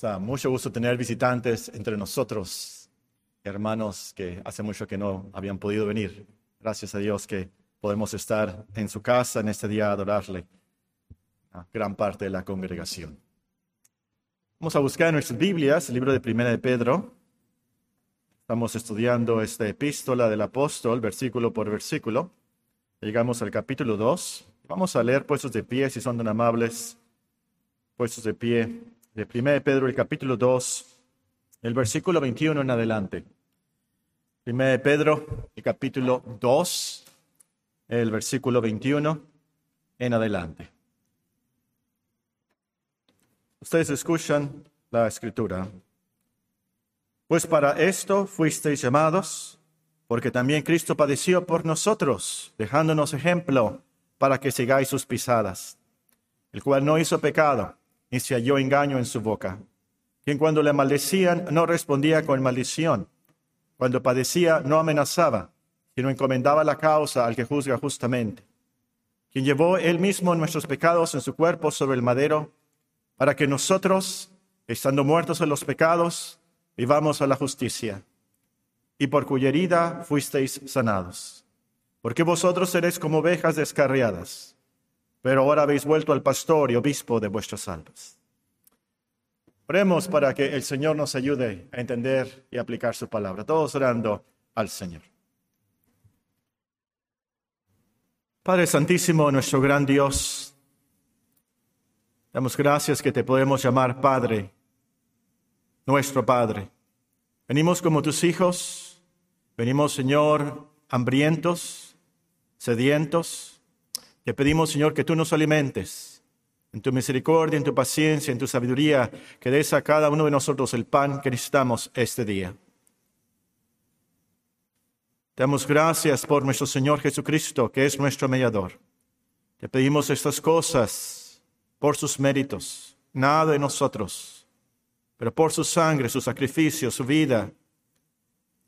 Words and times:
Es 0.00 0.20
mucho 0.20 0.48
gusto 0.48 0.70
tener 0.70 0.96
visitantes 0.96 1.68
entre 1.74 1.96
nosotros, 1.96 2.88
hermanos 3.42 4.12
que 4.14 4.40
hace 4.44 4.62
mucho 4.62 4.86
que 4.86 4.96
no 4.96 5.28
habían 5.32 5.58
podido 5.58 5.86
venir. 5.86 6.24
Gracias 6.60 6.94
a 6.94 6.98
Dios 6.98 7.26
que 7.26 7.50
podemos 7.80 8.14
estar 8.14 8.64
en 8.76 8.88
su 8.88 9.02
casa 9.02 9.40
en 9.40 9.48
este 9.48 9.66
día 9.66 9.88
a 9.88 9.92
adorarle 9.92 10.46
a 11.50 11.66
gran 11.72 11.96
parte 11.96 12.26
de 12.26 12.30
la 12.30 12.44
congregación. 12.44 13.18
Vamos 14.60 14.76
a 14.76 14.78
buscar 14.78 15.08
en 15.08 15.14
nuestras 15.14 15.36
Biblias 15.36 15.88
el 15.88 15.94
libro 15.94 16.12
de 16.12 16.20
Primera 16.20 16.50
de 16.50 16.58
Pedro. 16.58 17.12
Estamos 18.42 18.76
estudiando 18.76 19.42
esta 19.42 19.66
epístola 19.66 20.28
del 20.28 20.42
apóstol, 20.42 21.00
versículo 21.00 21.52
por 21.52 21.68
versículo. 21.68 22.30
Llegamos 23.00 23.42
al 23.42 23.50
capítulo 23.50 23.96
2. 23.96 24.48
Vamos 24.68 24.94
a 24.94 25.02
leer 25.02 25.26
puestos 25.26 25.50
de 25.50 25.64
pie, 25.64 25.90
si 25.90 26.00
son 26.00 26.18
tan 26.18 26.28
amables, 26.28 26.96
puestos 27.96 28.22
de 28.22 28.34
pie 28.34 28.97
de 29.18 29.24
1 29.24 29.64
Pedro, 29.64 29.88
el 29.88 29.96
capítulo 29.96 30.36
2, 30.36 30.96
el 31.62 31.74
versículo 31.74 32.20
21 32.20 32.60
en 32.60 32.70
adelante. 32.70 33.24
1 34.46 34.80
Pedro, 34.80 35.48
el 35.56 35.62
capítulo 35.64 36.22
2, 36.38 37.04
el 37.88 38.10
versículo 38.12 38.60
21 38.60 39.20
en 39.98 40.14
adelante. 40.14 40.70
Ustedes 43.58 43.90
escuchan 43.90 44.62
la 44.92 45.08
escritura. 45.08 45.66
Pues 47.26 47.44
para 47.44 47.72
esto 47.72 48.24
fuisteis 48.24 48.80
llamados, 48.80 49.58
porque 50.06 50.30
también 50.30 50.62
Cristo 50.62 50.96
padeció 50.96 51.44
por 51.44 51.66
nosotros, 51.66 52.54
dejándonos 52.56 53.14
ejemplo 53.14 53.82
para 54.16 54.38
que 54.38 54.52
sigáis 54.52 54.86
sus 54.86 55.04
pisadas, 55.04 55.76
el 56.52 56.62
cual 56.62 56.84
no 56.84 56.98
hizo 56.98 57.18
pecado 57.18 57.74
ni 58.10 58.20
se 58.20 58.34
halló 58.34 58.58
engaño 58.58 58.98
en 58.98 59.04
su 59.04 59.20
boca. 59.20 59.58
Quien 60.24 60.38
cuando 60.38 60.62
le 60.62 60.72
maldecían 60.72 61.46
no 61.50 61.66
respondía 61.66 62.24
con 62.24 62.42
maldición. 62.42 63.08
Cuando 63.76 64.02
padecía 64.02 64.60
no 64.60 64.78
amenazaba, 64.78 65.52
sino 65.94 66.10
encomendaba 66.10 66.64
la 66.64 66.76
causa 66.76 67.26
al 67.26 67.36
que 67.36 67.44
juzga 67.44 67.78
justamente. 67.78 68.44
Quien 69.32 69.44
llevó 69.44 69.78
él 69.78 69.98
mismo 69.98 70.34
nuestros 70.34 70.66
pecados 70.66 71.14
en 71.14 71.20
su 71.20 71.34
cuerpo 71.34 71.70
sobre 71.70 71.96
el 71.96 72.02
madero, 72.02 72.52
para 73.16 73.36
que 73.36 73.46
nosotros, 73.46 74.30
estando 74.66 75.04
muertos 75.04 75.40
en 75.40 75.48
los 75.48 75.64
pecados, 75.64 76.40
vivamos 76.76 77.22
a 77.22 77.26
la 77.26 77.36
justicia. 77.36 78.02
Y 78.98 79.06
por 79.06 79.26
cuya 79.26 79.48
herida 79.48 80.04
fuisteis 80.04 80.60
sanados. 80.66 81.44
Porque 82.00 82.22
vosotros 82.22 82.70
seréis 82.70 82.98
como 82.98 83.18
ovejas 83.18 83.56
descarriadas 83.56 84.57
pero 85.28 85.42
ahora 85.42 85.64
habéis 85.64 85.84
vuelto 85.84 86.14
al 86.14 86.22
pastor 86.22 86.70
y 86.70 86.74
obispo 86.74 87.20
de 87.20 87.28
vuestras 87.28 87.68
almas. 87.68 88.18
Oremos 89.66 90.08
para 90.08 90.32
que 90.32 90.54
el 90.54 90.62
Señor 90.62 90.96
nos 90.96 91.14
ayude 91.14 91.68
a 91.70 91.82
entender 91.82 92.46
y 92.50 92.56
aplicar 92.56 92.94
su 92.94 93.08
palabra. 93.08 93.44
Todos 93.44 93.74
orando 93.74 94.24
al 94.54 94.70
Señor. 94.70 95.02
Padre 98.42 98.66
Santísimo, 98.66 99.30
nuestro 99.30 99.60
gran 99.60 99.84
Dios, 99.84 100.54
damos 102.32 102.56
gracias 102.56 103.02
que 103.02 103.12
te 103.12 103.22
podemos 103.22 103.62
llamar 103.62 104.00
Padre, 104.00 104.50
nuestro 105.84 106.24
Padre. 106.24 106.70
Venimos 107.46 107.82
como 107.82 108.00
tus 108.00 108.24
hijos, 108.24 109.02
venimos, 109.58 109.92
Señor, 109.92 110.70
hambrientos, 110.88 111.94
sedientos, 112.56 113.57
te 114.28 114.34
pedimos, 114.34 114.72
Señor, 114.72 114.92
que 114.92 115.04
tú 115.04 115.16
nos 115.16 115.32
alimentes 115.32 116.22
en 116.74 116.82
tu 116.82 116.92
misericordia, 116.92 117.56
en 117.56 117.64
tu 117.64 117.74
paciencia, 117.74 118.30
en 118.30 118.36
tu 118.36 118.46
sabiduría, 118.46 119.10
que 119.40 119.50
des 119.50 119.72
a 119.72 119.80
cada 119.80 120.10
uno 120.10 120.26
de 120.26 120.30
nosotros 120.30 120.74
el 120.74 120.84
pan 120.84 121.22
que 121.22 121.30
necesitamos 121.30 121.90
este 121.94 122.26
día. 122.26 122.54
Te 125.34 125.44
damos 125.44 125.66
gracias 125.66 126.26
por 126.26 126.44
nuestro 126.44 126.66
Señor 126.66 127.00
Jesucristo, 127.00 127.72
que 127.72 127.86
es 127.86 127.98
nuestro 127.98 128.28
mediador. 128.28 128.78
Te 129.56 129.66
pedimos 129.66 130.10
estas 130.10 130.42
cosas 130.42 131.42
por 131.78 131.96
sus 131.96 132.20
méritos, 132.20 132.98
nada 133.14 133.52
de 133.52 133.58
nosotros, 133.58 134.46
pero 135.16 135.34
por 135.34 135.54
su 135.54 135.64
sangre, 135.64 136.10
su 136.10 136.20
sacrificio, 136.20 136.90
su 136.90 137.04
vida. 137.06 137.50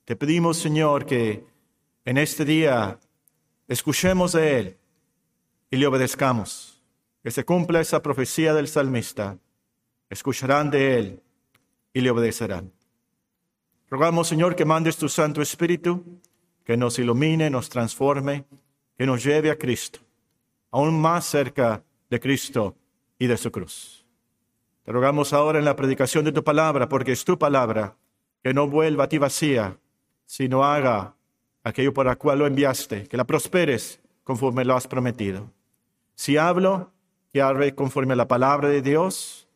Te 0.07 0.17
pedimos, 0.17 0.57
Señor, 0.57 1.05
que 1.05 1.45
en 2.07 2.17
este 2.17 2.47
día 2.47 2.99
escuchemos 3.69 4.33
de 4.33 4.59
Él 4.59 4.80
y 5.71 5.77
le 5.77 5.87
obedezcamos. 5.87 6.83
Que 7.23 7.31
se 7.31 7.45
cumpla 7.45 7.81
esa 7.81 8.03
profecía 8.03 8.55
del 8.55 8.69
salmista. 8.69 9.39
Escucharán 10.09 10.71
de 10.71 10.99
él 10.99 11.23
y 11.93 12.01
le 12.01 12.11
obedecerán. 12.11 12.73
Rogamos, 13.89 14.29
Señor, 14.29 14.57
que 14.57 14.65
mandes 14.65 14.97
tu 14.97 15.09
Santo 15.09 15.43
Espíritu, 15.43 16.05
que 16.65 16.77
nos 16.77 16.99
ilumine, 16.99 17.51
nos 17.51 17.69
transforme, 17.69 18.45
que 18.97 19.07
nos 19.07 19.25
lleve 19.25 19.51
a 19.51 19.59
Cristo, 19.59 20.01
aún 20.71 21.01
más 21.01 21.25
cerca 21.25 21.83
de 22.09 22.21
Cristo 22.21 22.77
y 23.19 23.27
de 23.27 23.37
su 23.37 23.51
cruz. 23.51 24.07
Te 24.85 24.93
rogamos 24.93 25.33
ahora 25.33 25.59
en 25.59 25.65
la 25.65 25.77
predicación 25.77 26.25
de 26.25 26.33
tu 26.33 26.45
palabra, 26.45 26.89
porque 26.89 27.13
es 27.13 27.25
tu 27.25 27.39
palabra, 27.39 27.97
que 28.43 28.55
no 28.55 28.69
vuelva 28.69 29.05
a 29.05 29.09
ti 29.09 29.19
vacía, 29.19 29.77
sino 30.25 30.65
haga 30.65 31.15
aquello 31.65 31.93
lo 31.97 32.19
cual 32.19 32.39
lo 32.39 32.47
enviaste, 32.47 33.07
que 33.07 33.17
la 33.17 33.25
prosperes 33.25 34.01
conforme 34.25 34.65
lo 34.65 34.77
has 34.77 34.87
prometido. 34.87 35.51
Si 36.21 36.37
hablo, 36.37 36.93
que 37.33 37.41
hable 37.41 37.75
conforme 37.75 38.13
a 38.13 38.17
la 38.17 38.29
palabra 38.29 38.69
de 38.69 38.83
Dios. 38.83 39.49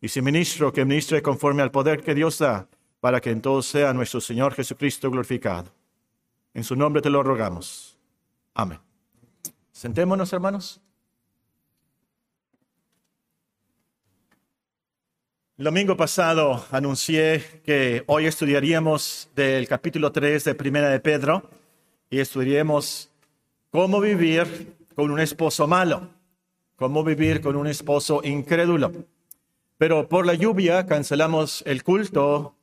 Y 0.00 0.08
si 0.08 0.22
ministro, 0.22 0.72
que 0.72 0.82
ministre 0.86 1.20
conforme 1.20 1.62
al 1.62 1.70
poder 1.70 2.02
que 2.02 2.14
Dios 2.14 2.38
da, 2.38 2.68
para 3.00 3.20
que 3.20 3.28
en 3.28 3.42
todo 3.42 3.60
sea 3.60 3.92
nuestro 3.92 4.22
Señor 4.22 4.54
Jesucristo 4.54 5.10
glorificado. 5.10 5.70
En 6.54 6.64
su 6.64 6.74
nombre 6.74 7.02
te 7.02 7.10
lo 7.10 7.22
rogamos. 7.22 7.98
Amén. 8.54 8.78
Sentémonos, 9.72 10.32
hermanos. 10.32 10.80
El 15.58 15.66
domingo 15.66 15.98
pasado 15.98 16.64
anuncié 16.70 17.60
que 17.62 18.04
hoy 18.06 18.24
estudiaríamos 18.24 19.28
del 19.34 19.68
capítulo 19.68 20.10
3 20.12 20.44
de 20.44 20.54
Primera 20.54 20.88
de 20.88 20.98
Pedro 20.98 21.50
y 22.08 22.20
estudiaríamos 22.20 23.10
cómo 23.70 24.00
vivir 24.00 24.76
con 24.96 25.10
un 25.10 25.20
esposo 25.20 25.66
malo, 25.66 26.08
cómo 26.74 27.04
vivir 27.04 27.42
con 27.42 27.54
un 27.54 27.66
esposo 27.66 28.22
incrédulo. 28.24 28.90
Pero 29.76 30.08
por 30.08 30.24
la 30.24 30.32
lluvia 30.32 30.86
cancelamos 30.86 31.62
el 31.66 31.84
culto 31.84 32.54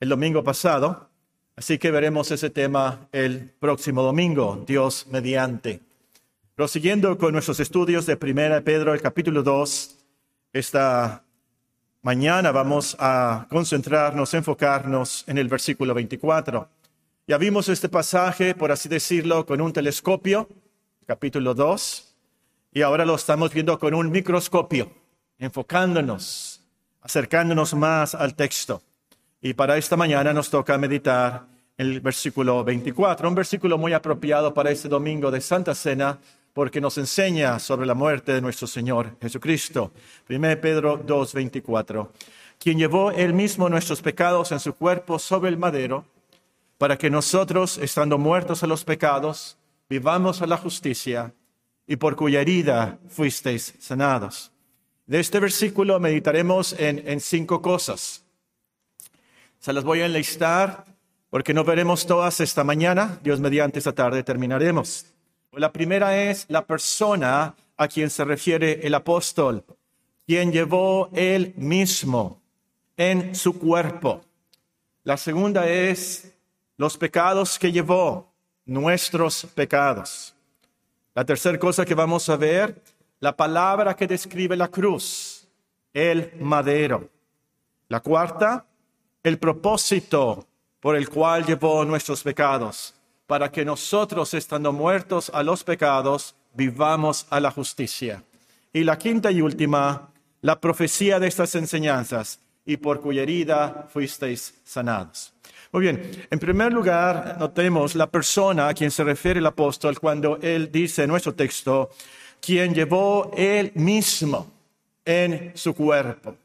el 0.00 0.08
domingo 0.08 0.42
pasado, 0.42 1.08
así 1.54 1.78
que 1.78 1.92
veremos 1.92 2.32
ese 2.32 2.50
tema 2.50 3.06
el 3.12 3.52
próximo 3.60 4.02
domingo, 4.02 4.64
Dios 4.66 5.06
mediante. 5.10 5.80
Prosiguiendo 6.56 7.16
con 7.16 7.32
nuestros 7.32 7.60
estudios 7.60 8.04
de 8.04 8.16
Primera 8.16 8.60
Pedro, 8.62 8.92
el 8.92 9.00
capítulo 9.00 9.44
2, 9.44 9.96
esta 10.52 11.22
mañana 12.02 12.50
vamos 12.50 12.96
a 12.98 13.46
concentrarnos, 13.48 14.34
enfocarnos 14.34 15.22
en 15.28 15.38
el 15.38 15.46
versículo 15.46 15.94
24. 15.94 16.68
Ya 17.28 17.38
vimos 17.38 17.68
este 17.68 17.88
pasaje, 17.88 18.56
por 18.56 18.72
así 18.72 18.88
decirlo, 18.88 19.46
con 19.46 19.60
un 19.60 19.72
telescopio 19.72 20.48
capítulo 21.10 21.54
2, 21.54 22.14
y 22.72 22.82
ahora 22.82 23.04
lo 23.04 23.16
estamos 23.16 23.52
viendo 23.52 23.76
con 23.80 23.94
un 23.94 24.12
microscopio, 24.12 24.92
enfocándonos, 25.40 26.60
acercándonos 27.00 27.74
más 27.74 28.14
al 28.14 28.36
texto. 28.36 28.80
Y 29.42 29.54
para 29.54 29.76
esta 29.76 29.96
mañana 29.96 30.32
nos 30.32 30.50
toca 30.50 30.78
meditar 30.78 31.46
el 31.76 32.00
versículo 32.00 32.62
24, 32.62 33.28
un 33.28 33.34
versículo 33.34 33.76
muy 33.76 33.92
apropiado 33.92 34.54
para 34.54 34.70
este 34.70 34.88
domingo 34.88 35.32
de 35.32 35.40
Santa 35.40 35.74
Cena, 35.74 36.16
porque 36.52 36.80
nos 36.80 36.96
enseña 36.96 37.58
sobre 37.58 37.86
la 37.88 37.94
muerte 37.94 38.32
de 38.32 38.40
nuestro 38.40 38.68
Señor 38.68 39.16
Jesucristo. 39.20 39.90
1 40.28 40.60
Pedro 40.60 40.96
2, 40.96 41.34
24. 41.34 42.12
Quien 42.56 42.78
llevó 42.78 43.10
él 43.10 43.34
mismo 43.34 43.68
nuestros 43.68 44.00
pecados 44.00 44.52
en 44.52 44.60
su 44.60 44.74
cuerpo 44.76 45.18
sobre 45.18 45.48
el 45.48 45.56
madero, 45.56 46.04
para 46.78 46.96
que 46.96 47.10
nosotros, 47.10 47.78
estando 47.78 48.16
muertos 48.16 48.62
a 48.62 48.68
los 48.68 48.84
pecados, 48.84 49.56
vivamos 49.90 50.40
a 50.40 50.46
la 50.46 50.56
justicia 50.56 51.34
y 51.84 51.96
por 51.96 52.14
cuya 52.14 52.40
herida 52.40 53.00
fuisteis 53.08 53.74
sanados. 53.80 54.52
De 55.04 55.18
este 55.18 55.40
versículo 55.40 55.98
meditaremos 55.98 56.72
en, 56.78 57.02
en 57.06 57.20
cinco 57.20 57.60
cosas. 57.60 58.24
Se 59.58 59.72
las 59.72 59.82
voy 59.82 60.00
a 60.00 60.06
enlistar 60.06 60.84
porque 61.28 61.52
no 61.52 61.64
veremos 61.64 62.06
todas 62.06 62.38
esta 62.40 62.62
mañana. 62.62 63.18
Dios 63.24 63.40
mediante 63.40 63.80
esta 63.80 63.92
tarde 63.92 64.22
terminaremos. 64.22 65.06
La 65.52 65.72
primera 65.72 66.16
es 66.22 66.46
la 66.48 66.64
persona 66.64 67.56
a 67.76 67.88
quien 67.88 68.10
se 68.10 68.24
refiere 68.24 68.86
el 68.86 68.94
apóstol, 68.94 69.64
quien 70.24 70.52
llevó 70.52 71.10
él 71.12 71.52
mismo 71.56 72.40
en 72.96 73.34
su 73.34 73.58
cuerpo. 73.58 74.20
La 75.02 75.16
segunda 75.16 75.68
es 75.68 76.32
los 76.76 76.96
pecados 76.96 77.58
que 77.58 77.72
llevó 77.72 78.29
nuestros 78.70 79.48
pecados. 79.52 80.32
La 81.12 81.24
tercera 81.24 81.58
cosa 81.58 81.84
que 81.84 81.94
vamos 81.94 82.28
a 82.28 82.36
ver, 82.36 82.80
la 83.18 83.34
palabra 83.34 83.96
que 83.96 84.06
describe 84.06 84.56
la 84.56 84.68
cruz, 84.68 85.48
el 85.92 86.32
madero. 86.38 87.08
La 87.88 87.98
cuarta, 87.98 88.64
el 89.24 89.38
propósito 89.38 90.46
por 90.78 90.94
el 90.94 91.08
cual 91.08 91.44
llevó 91.44 91.84
nuestros 91.84 92.22
pecados, 92.22 92.94
para 93.26 93.50
que 93.50 93.64
nosotros, 93.64 94.34
estando 94.34 94.72
muertos 94.72 95.32
a 95.34 95.42
los 95.42 95.64
pecados, 95.64 96.36
vivamos 96.54 97.26
a 97.28 97.40
la 97.40 97.50
justicia. 97.50 98.22
Y 98.72 98.84
la 98.84 98.96
quinta 98.96 99.32
y 99.32 99.42
última, 99.42 100.10
la 100.42 100.60
profecía 100.60 101.18
de 101.18 101.26
estas 101.26 101.56
enseñanzas, 101.56 102.38
y 102.64 102.76
por 102.76 103.00
cuya 103.00 103.22
herida 103.22 103.88
fuisteis 103.92 104.54
sanados. 104.64 105.32
Muy 105.72 105.82
bien, 105.82 106.26
en 106.30 106.38
primer 106.38 106.72
lugar, 106.72 107.36
notemos 107.38 107.94
la 107.94 108.08
persona 108.08 108.68
a 108.68 108.74
quien 108.74 108.90
se 108.90 109.04
refiere 109.04 109.38
el 109.38 109.46
apóstol 109.46 109.98
cuando 109.98 110.38
él 110.42 110.70
dice 110.72 111.04
en 111.04 111.10
nuestro 111.10 111.34
texto, 111.34 111.90
quien 112.40 112.74
llevó 112.74 113.30
él 113.36 113.70
mismo 113.74 114.50
en 115.04 115.52
su 115.54 115.74
cuerpo. 115.74 116.36